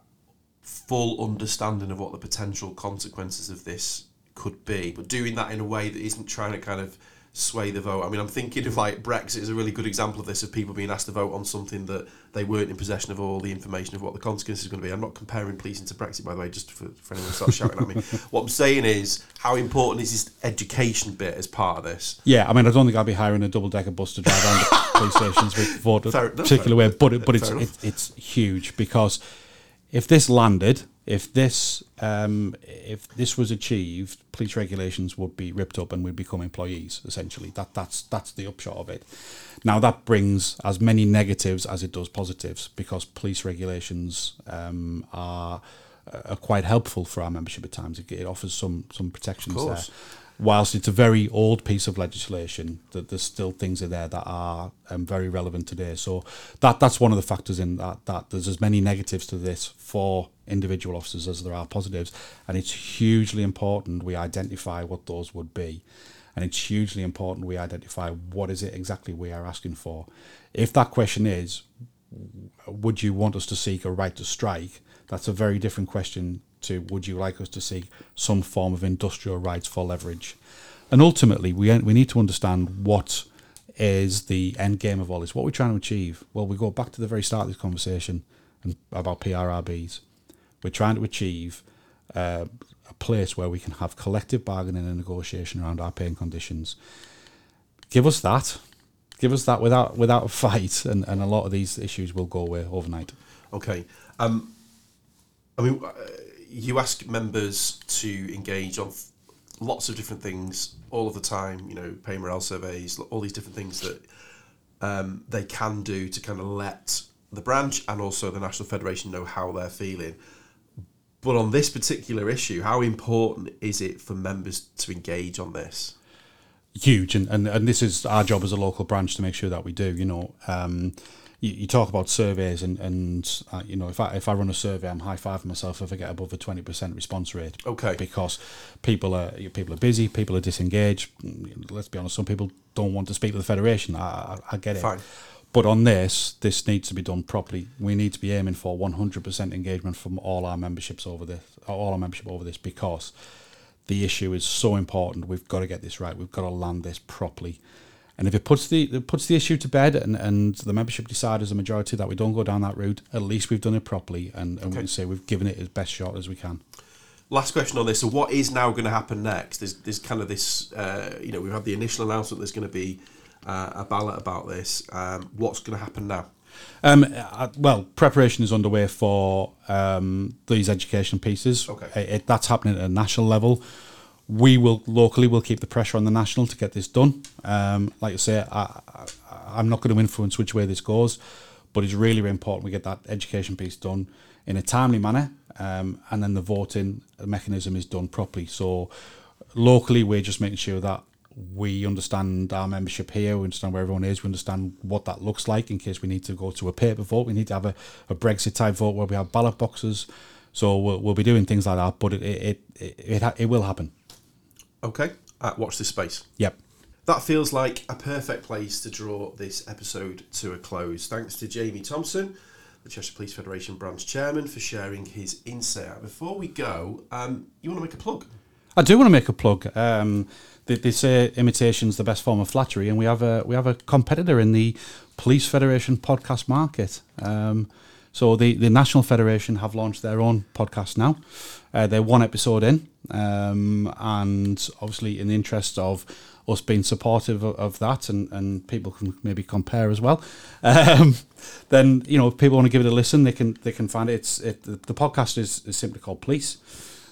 full 0.61 1.23
understanding 1.23 1.91
of 1.91 1.99
what 1.99 2.11
the 2.11 2.17
potential 2.17 2.71
consequences 2.71 3.49
of 3.49 3.63
this 3.63 4.05
could 4.35 4.63
be, 4.65 4.91
but 4.91 5.07
doing 5.07 5.35
that 5.35 5.51
in 5.51 5.59
a 5.59 5.65
way 5.65 5.89
that 5.89 6.01
isn't 6.01 6.25
trying 6.25 6.51
to 6.53 6.59
kind 6.59 6.79
of 6.79 6.97
sway 7.39 7.71
the 7.71 7.81
vote. 7.81 8.03
I 8.03 8.09
mean, 8.09 8.19
I'm 8.19 8.27
thinking 8.27 8.67
of 8.67 8.77
like 8.77 9.01
Brexit 9.01 9.37
is 9.37 9.49
a 9.49 9.53
really 9.55 9.71
good 9.71 9.85
example 9.85 10.19
of 10.19 10.27
this, 10.27 10.43
of 10.43 10.51
people 10.51 10.73
being 10.73 10.91
asked 10.91 11.05
to 11.05 11.11
vote 11.11 11.33
on 11.33 11.45
something 11.45 11.85
that 11.87 12.07
they 12.33 12.43
weren't 12.43 12.69
in 12.69 12.75
possession 12.75 13.11
of 13.11 13.19
all 13.19 13.39
the 13.39 13.51
information 13.51 13.95
of 13.95 14.01
what 14.01 14.13
the 14.13 14.19
consequences 14.19 14.65
are 14.65 14.69
going 14.69 14.81
to 14.81 14.87
be. 14.87 14.91
I'm 14.91 15.01
not 15.01 15.15
comparing 15.15 15.57
policing 15.57 15.87
to 15.87 15.93
Brexit, 15.93 16.25
by 16.25 16.33
the 16.33 16.39
way, 16.39 16.49
just 16.49 16.71
for, 16.71 16.89
for 17.01 17.13
anyone 17.13 17.29
who 17.29 17.35
starts 17.35 17.55
shouting 17.55 17.79
at 17.79 17.87
me. 17.87 17.95
What 18.31 18.41
I'm 18.41 18.49
saying 18.49 18.85
is, 18.85 19.25
how 19.39 19.55
important 19.55 20.03
is 20.03 20.11
this 20.11 20.35
education 20.43 21.13
bit 21.13 21.35
as 21.35 21.47
part 21.47 21.79
of 21.79 21.83
this? 21.83 22.21
Yeah, 22.25 22.47
I 22.47 22.53
mean, 22.53 22.67
I 22.67 22.71
don't 22.71 22.85
think 22.85 22.97
I'll 22.97 23.03
be 23.03 23.13
hiring 23.13 23.43
a 23.43 23.47
double 23.47 23.69
decker 23.69 23.91
bus 23.91 24.13
to 24.15 24.21
drive 24.21 24.43
around 24.45 24.59
the 24.59 24.89
police 24.93 25.15
stations 25.15 25.57
with 25.57 26.05
a 26.05 26.11
Fair- 26.11 26.29
particular 26.29 26.75
way, 26.75 26.89
but 26.89 27.25
but 27.25 27.35
it's 27.35 27.49
it, 27.49 27.83
it's 27.83 28.13
huge 28.15 28.77
because 28.77 29.19
if 29.91 30.07
this 30.07 30.29
landed, 30.29 30.83
if 31.09 31.33
this 31.33 31.83
um, 32.01 32.55
if 32.61 33.07
this 33.15 33.35
was 33.35 33.49
achieved, 33.49 34.19
police 34.31 34.55
regulations 34.55 35.17
would 35.17 35.35
be 35.35 35.51
ripped 35.51 35.79
up 35.79 35.91
and 35.91 36.03
we'd 36.03 36.15
become 36.15 36.39
employees. 36.39 37.01
Essentially, 37.03 37.49
that 37.55 37.73
that's 37.73 38.03
that's 38.03 38.31
the 38.31 38.45
upshot 38.45 38.77
of 38.77 38.89
it. 38.89 39.01
Now 39.65 39.79
that 39.79 40.05
brings 40.05 40.55
as 40.63 40.79
many 40.79 41.05
negatives 41.05 41.65
as 41.65 41.81
it 41.81 41.91
does 41.91 42.09
positives 42.09 42.67
because 42.75 43.05
police 43.05 43.43
regulations 43.43 44.33
um, 44.45 45.03
are 45.11 45.61
are 46.25 46.35
quite 46.35 46.63
helpful 46.63 47.05
for 47.05 47.23
our 47.23 47.31
membership 47.31 47.65
at 47.65 47.71
times. 47.71 47.97
It, 47.97 48.11
it 48.11 48.27
offers 48.27 48.53
some 48.53 48.85
some 48.93 49.09
protections 49.09 49.55
there. 49.55 49.95
whilst 50.39 50.73
it's 50.73 50.87
a 50.87 50.91
very 50.91 51.27
old 51.29 51.65
piece 51.65 51.87
of 51.87 51.97
legislation, 51.97 52.79
that 52.91 53.09
there's 53.09 53.23
still 53.23 53.51
things 53.51 53.81
in 53.81 53.89
there 53.89 54.07
that 54.07 54.23
are 54.25 54.71
um, 54.89 55.05
very 55.05 55.27
relevant 55.27 55.67
today. 55.67 55.95
So 55.95 56.23
that 56.61 56.79
that's 56.79 56.99
one 56.99 57.11
of 57.11 57.17
the 57.17 57.23
factors 57.23 57.59
in 57.59 57.77
that 57.77 58.05
that 58.05 58.29
there's 58.29 58.47
as 58.47 58.61
many 58.61 58.79
negatives 58.79 59.25
to 59.27 59.37
this 59.37 59.73
for 59.77 60.29
individual 60.49 60.95
officers 60.95 61.27
as 61.27 61.43
there 61.43 61.53
are 61.53 61.65
positives, 61.65 62.11
and 62.47 62.57
it's 62.57 62.71
hugely 62.71 63.43
important 63.43 64.03
we 64.03 64.15
identify 64.15 64.83
what 64.83 65.05
those 65.05 65.33
would 65.33 65.53
be, 65.53 65.81
and 66.35 66.45
it's 66.45 66.69
hugely 66.69 67.03
important 67.03 67.45
we 67.45 67.57
identify 67.57 68.11
what 68.11 68.49
is 68.49 68.63
it 68.63 68.73
exactly 68.73 69.13
we 69.13 69.31
are 69.31 69.45
asking 69.45 69.75
for. 69.75 70.07
If 70.53 70.73
that 70.73 70.91
question 70.91 71.25
is, 71.25 71.63
would 72.67 73.03
you 73.03 73.13
want 73.13 73.35
us 73.35 73.45
to 73.47 73.55
seek 73.55 73.85
a 73.85 73.91
right 73.91 74.15
to 74.15 74.25
strike? 74.25 74.81
That's 75.07 75.27
a 75.27 75.33
very 75.33 75.59
different 75.59 75.89
question 75.89 76.41
to 76.61 76.81
would 76.89 77.07
you 77.07 77.15
like 77.17 77.39
us 77.39 77.49
to 77.49 77.61
seek 77.61 77.85
some 78.15 78.41
form 78.41 78.73
of 78.73 78.83
industrial 78.83 79.37
rights 79.37 79.67
for 79.67 79.85
leverage? 79.85 80.35
And 80.91 81.01
ultimately, 81.01 81.53
we 81.53 81.77
we 81.79 81.93
need 81.93 82.09
to 82.09 82.19
understand 82.19 82.85
what 82.85 83.25
is 83.75 84.23
the 84.23 84.55
end 84.59 84.79
game 84.79 84.99
of 84.99 85.09
all 85.09 85.21
this. 85.21 85.33
What 85.33 85.45
we're 85.45 85.51
trying 85.51 85.71
to 85.71 85.77
achieve. 85.77 86.23
Well, 86.33 86.45
we 86.45 86.57
go 86.57 86.69
back 86.69 86.91
to 86.91 87.01
the 87.01 87.07
very 87.07 87.23
start 87.23 87.43
of 87.43 87.47
this 87.47 87.57
conversation 87.57 88.23
and 88.63 88.75
about 88.91 89.21
PRRBs. 89.21 90.01
We're 90.63 90.69
trying 90.69 90.95
to 90.95 91.03
achieve 91.03 91.63
uh, 92.15 92.45
a 92.89 92.93
place 92.95 93.37
where 93.37 93.49
we 93.49 93.59
can 93.59 93.73
have 93.73 93.95
collective 93.95 94.43
bargaining 94.43 94.85
and 94.85 94.97
negotiation 94.97 95.61
around 95.61 95.79
our 95.79 95.91
pay 95.91 96.07
and 96.07 96.17
conditions. 96.17 96.75
Give 97.89 98.05
us 98.05 98.19
that. 98.21 98.57
Give 99.19 99.33
us 99.33 99.45
that 99.45 99.61
without 99.61 99.97
without 99.97 100.25
a 100.25 100.29
fight, 100.29 100.85
and, 100.85 101.05
and 101.07 101.21
a 101.21 101.25
lot 101.25 101.45
of 101.45 101.51
these 101.51 101.77
issues 101.77 102.13
will 102.13 102.25
go 102.25 102.39
away 102.39 102.65
overnight. 102.71 103.11
Okay. 103.51 103.85
Um, 104.17 104.55
I 105.57 105.63
mean, 105.63 105.81
uh, 105.83 105.91
you 106.49 106.79
ask 106.79 107.05
members 107.07 107.79
to 107.87 108.33
engage 108.33 108.79
on 108.79 108.93
lots 109.59 109.89
of 109.89 109.95
different 109.95 110.21
things 110.21 110.75
all 110.89 111.07
of 111.07 111.13
the 111.13 111.19
time. 111.19 111.67
You 111.67 111.75
know, 111.75 111.95
pay 112.03 112.17
morale 112.17 112.41
surveys, 112.41 112.97
all 112.97 113.19
these 113.19 113.33
different 113.33 113.55
things 113.55 113.81
that 113.81 113.99
um, 114.81 115.23
they 115.27 115.43
can 115.43 115.83
do 115.83 116.07
to 116.07 116.19
kind 116.21 116.39
of 116.39 116.45
let 116.45 117.01
the 117.31 117.41
branch 117.41 117.83
and 117.87 118.01
also 118.01 118.31
the 118.31 118.39
national 118.39 118.69
federation 118.69 119.11
know 119.11 119.25
how 119.25 119.51
they're 119.51 119.69
feeling. 119.69 120.15
But 121.21 121.35
on 121.35 121.51
this 121.51 121.69
particular 121.69 122.29
issue, 122.29 122.61
how 122.61 122.81
important 122.81 123.53
is 123.61 123.81
it 123.81 123.99
for 123.99 124.13
members 124.13 124.61
to 124.77 124.91
engage 124.91 125.37
on 125.37 125.53
this? 125.53 125.95
Huge, 126.73 127.15
and, 127.15 127.27
and, 127.27 127.47
and 127.47 127.67
this 127.67 127.81
is 127.81 128.05
our 128.05 128.23
job 128.23 128.43
as 128.43 128.51
a 128.51 128.55
local 128.55 128.85
branch 128.85 129.15
to 129.15 129.21
make 129.21 129.33
sure 129.33 129.49
that 129.49 129.65
we 129.65 129.73
do. 129.73 129.93
You 129.93 130.05
know, 130.05 130.33
um, 130.47 130.93
you, 131.41 131.51
you 131.51 131.67
talk 131.67 131.89
about 131.89 132.09
surveys, 132.09 132.63
and 132.63 132.79
and 132.79 133.43
uh, 133.51 133.63
you 133.65 133.75
know, 133.75 133.89
if 133.89 133.99
I 133.99 134.15
if 134.15 134.29
I 134.29 134.33
run 134.33 134.49
a 134.49 134.53
survey, 134.53 134.89
I'm 134.89 134.99
high 134.99 135.15
fiving 135.15 135.45
myself 135.45 135.81
if 135.81 135.91
I 135.91 135.97
get 135.97 136.09
above 136.09 136.31
a 136.31 136.37
twenty 136.37 136.61
percent 136.61 136.95
response 136.95 137.33
rate. 137.35 137.57
Okay. 137.65 137.95
because 137.97 138.39
people 138.81 139.13
are 139.13 139.31
people 139.31 139.73
are 139.73 139.77
busy, 139.77 140.07
people 140.07 140.37
are 140.37 140.41
disengaged. 140.41 141.11
Let's 141.69 141.89
be 141.89 141.99
honest, 141.99 142.15
some 142.15 142.25
people 142.25 142.51
don't 142.75 142.93
want 142.93 143.07
to 143.09 143.13
speak 143.13 143.31
to 143.31 143.37
the 143.37 143.43
federation. 143.43 143.95
I 143.95 143.99
I, 143.99 144.37
I 144.51 144.57
get 144.57 144.77
it. 144.77 144.79
Fine. 144.79 144.99
But 145.51 145.65
on 145.65 145.83
this, 145.83 146.33
this 146.41 146.67
needs 146.67 146.87
to 146.89 146.93
be 146.93 147.01
done 147.01 147.23
properly. 147.23 147.67
We 147.79 147.95
need 147.95 148.13
to 148.13 148.19
be 148.19 148.31
aiming 148.31 148.53
for 148.53 148.77
100% 148.77 149.53
engagement 149.53 149.97
from 149.97 150.19
all 150.19 150.45
our 150.45 150.57
memberships 150.57 151.07
over 151.07 151.25
this, 151.25 151.43
all 151.67 151.91
our 151.91 151.97
membership 151.97 152.27
over 152.27 152.43
this, 152.43 152.57
because 152.57 153.13
the 153.87 154.03
issue 154.03 154.33
is 154.33 154.45
so 154.45 154.75
important. 154.75 155.27
We've 155.27 155.47
got 155.47 155.61
to 155.61 155.67
get 155.67 155.81
this 155.81 155.99
right. 155.99 156.15
We've 156.15 156.31
got 156.31 156.43
to 156.43 156.49
land 156.49 156.83
this 156.83 156.99
properly. 156.99 157.59
And 158.19 158.27
if 158.27 158.35
it 158.35 158.43
puts 158.43 158.67
the 158.67 158.83
it 158.83 159.07
puts 159.07 159.27
the 159.27 159.35
issue 159.35 159.55
to 159.57 159.67
bed, 159.69 159.95
and, 159.95 160.15
and 160.15 160.53
the 160.55 160.73
membership 160.73 161.07
decide 161.07 161.41
as 161.41 161.53
a 161.53 161.55
majority 161.55 161.95
that 161.95 162.07
we 162.09 162.15
don't 162.15 162.33
go 162.33 162.43
down 162.43 162.61
that 162.61 162.77
route, 162.77 163.01
at 163.13 163.21
least 163.21 163.49
we've 163.49 163.61
done 163.61 163.75
it 163.75 163.85
properly, 163.85 164.31
and, 164.35 164.59
and 164.59 164.71
we 164.71 164.77
can 164.77 164.87
say 164.87 165.05
we've 165.05 165.25
given 165.25 165.47
it 165.47 165.57
as 165.57 165.69
best 165.69 165.91
shot 165.91 166.17
as 166.17 166.27
we 166.27 166.35
can. 166.35 166.59
Last 167.29 167.53
question 167.53 167.77
on 167.77 167.85
this. 167.85 168.01
So, 168.01 168.07
what 168.07 168.31
is 168.31 168.51
now 168.51 168.71
going 168.71 168.83
to 168.83 168.89
happen 168.89 169.23
next? 169.23 169.59
There's, 169.59 169.75
there's 169.75 169.99
kind 169.99 170.19
of 170.19 170.27
this, 170.27 170.73
uh, 170.73 171.17
you 171.21 171.31
know, 171.31 171.39
we've 171.39 171.53
had 171.53 171.63
the 171.63 171.73
initial 171.73 172.03
announcement 172.11 172.39
there's 172.39 172.51
going 172.51 172.67
to 172.67 172.73
be 172.73 172.99
uh, 173.45 173.71
a 173.75 173.85
ballot 173.85 174.19
about 174.19 174.47
this. 174.47 174.83
Um, 174.91 175.29
what's 175.37 175.59
going 175.59 175.77
to 175.77 175.83
happen 175.83 176.07
now? 176.07 176.27
Um, 176.83 177.05
uh, 177.15 177.49
well, 177.57 177.83
preparation 177.95 178.43
is 178.43 178.51
underway 178.51 178.87
for 178.87 179.53
um, 179.67 180.35
these 180.47 180.69
education 180.69 181.19
pieces. 181.19 181.69
Okay. 181.69 181.87
It, 182.01 182.09
it- 182.09 182.27
that's 182.27 182.47
happening 182.47 182.75
at 182.77 182.83
a 182.83 182.89
national 182.89 183.27
level. 183.27 183.61
We 184.27 184.57
will 184.57 184.83
locally 184.85 185.27
will 185.27 185.41
keep 185.41 185.59
the 185.59 185.67
pressure 185.67 185.97
on 185.97 186.05
the 186.05 186.11
national 186.11 186.45
to 186.47 186.55
get 186.57 186.73
this 186.73 186.87
done. 186.87 187.23
Um, 187.43 187.91
like 187.99 188.13
I 188.13 188.17
say, 188.17 188.45
I, 188.51 188.81
I, 188.87 189.05
I'm 189.47 189.69
not 189.69 189.81
going 189.81 189.93
to 189.95 189.99
influence 189.99 190.37
which 190.37 190.53
way 190.53 190.65
this 190.67 190.81
goes, 190.81 191.17
but 191.73 191.83
it's 191.83 191.93
really, 191.95 192.21
really 192.21 192.29
important 192.31 192.63
we 192.65 192.71
get 192.71 192.83
that 192.83 192.99
education 193.07 193.55
piece 193.55 193.75
done 193.75 194.07
in 194.45 194.55
a 194.57 194.61
timely 194.61 194.99
manner, 194.99 195.31
um, 195.57 195.99
and 196.11 196.21
then 196.21 196.33
the 196.35 196.41
voting 196.41 197.01
mechanism 197.25 197.75
is 197.75 197.85
done 197.85 198.07
properly. 198.07 198.45
So 198.45 198.89
locally, 199.55 200.03
we're 200.03 200.21
just 200.21 200.39
making 200.41 200.57
sure 200.57 200.79
that 200.79 201.03
we 201.35 201.85
understand 201.85 202.51
our 202.53 202.67
membership 202.67 203.11
here, 203.11 203.37
we 203.37 203.45
understand 203.45 203.73
where 203.73 203.81
everyone 203.81 204.03
is, 204.03 204.23
we 204.23 204.27
understand 204.27 204.77
what 204.81 205.05
that 205.05 205.21
looks 205.21 205.47
like 205.47 205.69
in 205.69 205.77
case 205.77 206.01
we 206.01 206.09
need 206.09 206.23
to 206.25 206.33
go 206.33 206.51
to 206.51 206.67
a 206.67 206.73
paper 206.73 207.03
vote. 207.03 207.27
We 207.27 207.33
need 207.33 207.47
to 207.47 207.53
have 207.53 207.65
a, 207.65 207.75
a 208.09 208.15
Brexit 208.15 208.55
type 208.55 208.75
vote 208.75 208.95
where 208.95 209.07
we 209.07 209.15
have 209.15 209.31
ballot 209.31 209.57
boxes. 209.57 210.07
So 210.51 210.77
we'll, 210.77 210.99
we'll 210.99 211.13
be 211.13 211.23
doing 211.23 211.45
things 211.45 211.65
like 211.67 211.77
that, 211.77 211.99
but 211.99 212.13
it 212.13 212.23
it 212.23 212.61
it 212.75 212.95
it, 212.97 213.33
it, 213.37 213.45
will 213.45 213.61
happen. 213.61 213.91
Okay, 214.83 215.11
uh, 215.39 215.53
watch 215.57 215.77
this 215.77 215.89
space. 215.89 216.25
Yep. 216.37 216.57
That 217.05 217.23
feels 217.23 217.53
like 217.53 217.85
a 217.89 217.95
perfect 217.95 218.43
place 218.43 218.81
to 218.81 218.89
draw 218.89 219.31
this 219.31 219.67
episode 219.67 220.23
to 220.33 220.53
a 220.53 220.57
close. 220.57 221.07
Thanks 221.07 221.35
to 221.37 221.47
Jamie 221.47 221.81
Thompson, 221.81 222.35
the 222.83 222.89
Cheshire 222.89 223.13
Police 223.15 223.33
Federation 223.33 223.75
branch 223.75 224.05
chairman, 224.05 224.47
for 224.47 224.59
sharing 224.59 225.05
his 225.05 225.41
insight. 225.45 226.01
Before 226.01 226.37
we 226.37 226.47
go, 226.47 227.03
um, 227.11 227.47
you 227.61 227.69
want 227.69 227.79
to 227.79 227.85
make 227.85 227.93
a 227.93 227.97
plug? 227.97 228.25
I 228.77 228.81
do 228.81 228.97
want 228.97 229.07
to 229.07 229.11
make 229.11 229.27
a 229.27 229.33
plug. 229.33 229.75
Um, 229.75 230.27
they, 230.69 230.75
they 230.75 230.91
say 230.91 231.31
imitation's 231.35 231.97
the 231.97 232.03
best 232.03 232.21
form 232.21 232.39
of 232.39 232.47
flattery, 232.47 232.89
and 232.89 232.97
we 232.97 233.05
have 233.05 233.21
a 233.23 233.43
we 233.45 233.55
have 233.55 233.67
a 233.67 233.73
competitor 233.73 234.39
in 234.39 234.51
the 234.51 234.75
Police 235.17 235.47
Federation 235.47 235.97
podcast 235.97 236.47
market. 236.47 237.01
Um, 237.21 237.69
so 238.11 238.35
the, 238.35 238.55
the 238.55 238.69
National 238.69 239.03
Federation 239.03 239.57
have 239.57 239.75
launched 239.75 240.01
their 240.01 240.19
own 240.21 240.45
podcast 240.53 240.97
now. 240.97 241.17
Uh, 241.73 241.87
they're 241.87 242.03
one 242.03 242.23
episode 242.23 242.63
in, 242.63 242.87
um, 243.11 243.93
and 243.99 244.69
obviously 244.81 245.19
in 245.19 245.27
the 245.27 245.35
interest 245.35 245.77
of 245.77 246.05
us 246.47 246.61
being 246.61 246.81
supportive 246.83 247.43
of, 247.43 247.77
that, 247.77 248.09
and, 248.09 248.31
and 248.31 248.67
people 248.67 248.91
can 248.91 249.15
maybe 249.21 249.43
compare 249.43 249.91
as 249.91 250.01
well. 250.01 250.23
Um, 250.63 251.15
then 251.69 252.03
you 252.07 252.17
know, 252.17 252.27
if 252.27 252.37
people 252.37 252.57
want 252.57 252.65
to 252.67 252.71
give 252.71 252.85
it 252.85 252.91
a 252.91 252.93
listen, 252.93 253.23
they 253.23 253.31
can 253.31 253.57
they 253.63 253.71
can 253.71 253.87
find 253.87 254.09
it. 254.09 254.13
It's 254.13 254.39
it, 254.39 254.63
the, 254.63 254.79
the 254.85 254.93
podcast 254.93 255.37
is, 255.37 255.65
is 255.65 255.77
simply 255.77 255.99
called 255.99 256.21
Police 256.21 256.57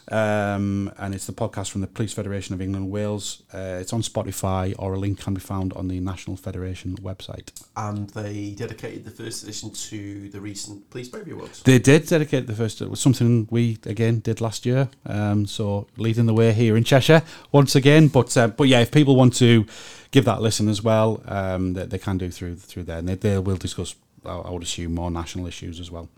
um, 0.09 0.91
and 0.97 1.13
it's 1.13 1.25
the 1.25 1.33
podcast 1.33 1.69
from 1.71 1.81
the 1.81 1.87
Police 1.87 2.13
Federation 2.13 2.53
of 2.53 2.61
England 2.61 2.85
and 2.85 2.91
Wales. 2.91 3.43
Uh, 3.53 3.77
it's 3.81 3.91
on 3.93 4.01
Spotify, 4.01 4.73
or 4.79 4.93
a 4.93 4.99
link 4.99 5.19
can 5.19 5.33
be 5.33 5.41
found 5.41 5.73
on 5.73 5.87
the 5.87 5.99
National 5.99 6.37
Federation 6.37 6.95
website. 6.97 7.51
And 7.75 8.09
they 8.11 8.51
dedicated 8.51 9.03
the 9.03 9.11
first 9.11 9.43
edition 9.43 9.71
to 9.71 10.29
the 10.29 10.39
recent 10.39 10.89
Police 10.89 11.09
Bravery 11.09 11.33
Awards. 11.33 11.63
They 11.63 11.79
did 11.79 12.07
dedicate 12.07 12.47
the 12.47 12.55
first. 12.55 12.81
It 12.81 12.89
was 12.89 12.99
something 12.99 13.47
we 13.51 13.79
again 13.85 14.19
did 14.19 14.39
last 14.39 14.65
year. 14.65 14.89
Um, 15.05 15.45
so 15.45 15.87
leading 15.97 16.25
the 16.25 16.33
way 16.33 16.53
here 16.53 16.77
in 16.77 16.83
Cheshire 16.83 17.23
once 17.51 17.75
again. 17.75 18.07
But 18.07 18.35
uh, 18.37 18.47
but 18.47 18.67
yeah, 18.67 18.81
if 18.81 18.91
people 18.91 19.15
want 19.15 19.35
to 19.37 19.65
give 20.11 20.25
that 20.25 20.37
a 20.37 20.41
listen 20.41 20.69
as 20.69 20.81
well, 20.81 21.21
um, 21.27 21.73
they, 21.73 21.85
they 21.85 21.97
can 21.97 22.17
do 22.17 22.31
through 22.31 22.55
through 22.55 22.83
there, 22.83 22.99
and 22.99 23.09
they, 23.09 23.15
they 23.15 23.39
will 23.39 23.57
discuss. 23.57 23.95
I 24.25 24.49
would 24.49 24.63
assume 24.63 24.95
more 24.95 25.11
national 25.11 25.47
issues 25.47 25.79
as 25.79 25.89
well. 25.89 26.09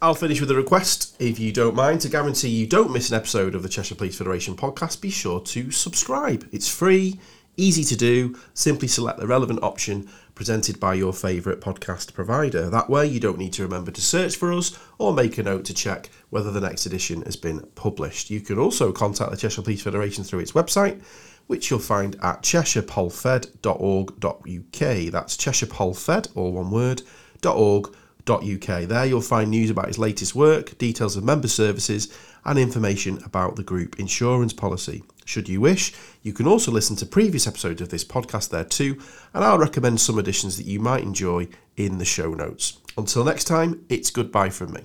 I'll 0.00 0.14
finish 0.14 0.40
with 0.40 0.52
a 0.52 0.54
request, 0.54 1.16
if 1.18 1.40
you 1.40 1.52
don't 1.52 1.74
mind, 1.74 2.02
to 2.02 2.08
guarantee 2.08 2.50
you 2.50 2.68
don't 2.68 2.92
miss 2.92 3.10
an 3.10 3.16
episode 3.16 3.56
of 3.56 3.64
the 3.64 3.68
Cheshire 3.68 3.96
Police 3.96 4.16
Federation 4.16 4.54
podcast. 4.54 5.00
Be 5.00 5.10
sure 5.10 5.40
to 5.40 5.72
subscribe. 5.72 6.48
It's 6.52 6.68
free, 6.68 7.18
easy 7.56 7.82
to 7.82 7.96
do. 7.96 8.38
Simply 8.54 8.86
select 8.86 9.18
the 9.18 9.26
relevant 9.26 9.60
option 9.60 10.08
presented 10.36 10.78
by 10.78 10.94
your 10.94 11.12
favourite 11.12 11.60
podcast 11.60 12.14
provider. 12.14 12.70
That 12.70 12.88
way, 12.88 13.08
you 13.08 13.18
don't 13.18 13.38
need 13.38 13.52
to 13.54 13.64
remember 13.64 13.90
to 13.90 14.00
search 14.00 14.36
for 14.36 14.52
us 14.52 14.78
or 14.98 15.12
make 15.12 15.36
a 15.36 15.42
note 15.42 15.64
to 15.64 15.74
check 15.74 16.10
whether 16.30 16.52
the 16.52 16.60
next 16.60 16.86
edition 16.86 17.22
has 17.22 17.34
been 17.34 17.66
published. 17.74 18.30
You 18.30 18.40
can 18.40 18.56
also 18.56 18.92
contact 18.92 19.32
the 19.32 19.36
Cheshire 19.36 19.62
Police 19.62 19.82
Federation 19.82 20.22
through 20.22 20.38
its 20.38 20.52
website, 20.52 21.02
which 21.48 21.70
you'll 21.70 21.80
find 21.80 22.14
at 22.22 22.42
cheshirepolfed.org.uk. 22.42 25.12
That's 25.12 25.36
cheshirepolfed, 25.36 26.36
all 26.36 26.52
one 26.52 26.70
word, 26.70 27.02
.org 27.44 27.96
uk. 28.36 28.66
There 28.88 29.06
you'll 29.06 29.20
find 29.20 29.50
news 29.50 29.70
about 29.70 29.88
his 29.88 29.98
latest 29.98 30.34
work, 30.34 30.76
details 30.78 31.16
of 31.16 31.24
member 31.24 31.48
services, 31.48 32.12
and 32.44 32.58
information 32.58 33.22
about 33.24 33.56
the 33.56 33.62
group 33.62 33.98
insurance 33.98 34.52
policy. 34.52 35.02
Should 35.24 35.48
you 35.48 35.60
wish, 35.60 35.92
you 36.22 36.32
can 36.32 36.46
also 36.46 36.70
listen 36.70 36.96
to 36.96 37.06
previous 37.06 37.46
episodes 37.46 37.80
of 37.80 37.90
this 37.90 38.04
podcast 38.04 38.50
there 38.50 38.64
too, 38.64 38.98
and 39.34 39.44
I'll 39.44 39.58
recommend 39.58 40.00
some 40.00 40.18
additions 40.18 40.56
that 40.56 40.66
you 40.66 40.80
might 40.80 41.02
enjoy 41.02 41.48
in 41.76 41.98
the 41.98 42.04
show 42.04 42.32
notes. 42.32 42.78
Until 42.96 43.24
next 43.24 43.44
time, 43.44 43.84
it's 43.88 44.10
goodbye 44.10 44.50
from 44.50 44.72
me. 44.72 44.82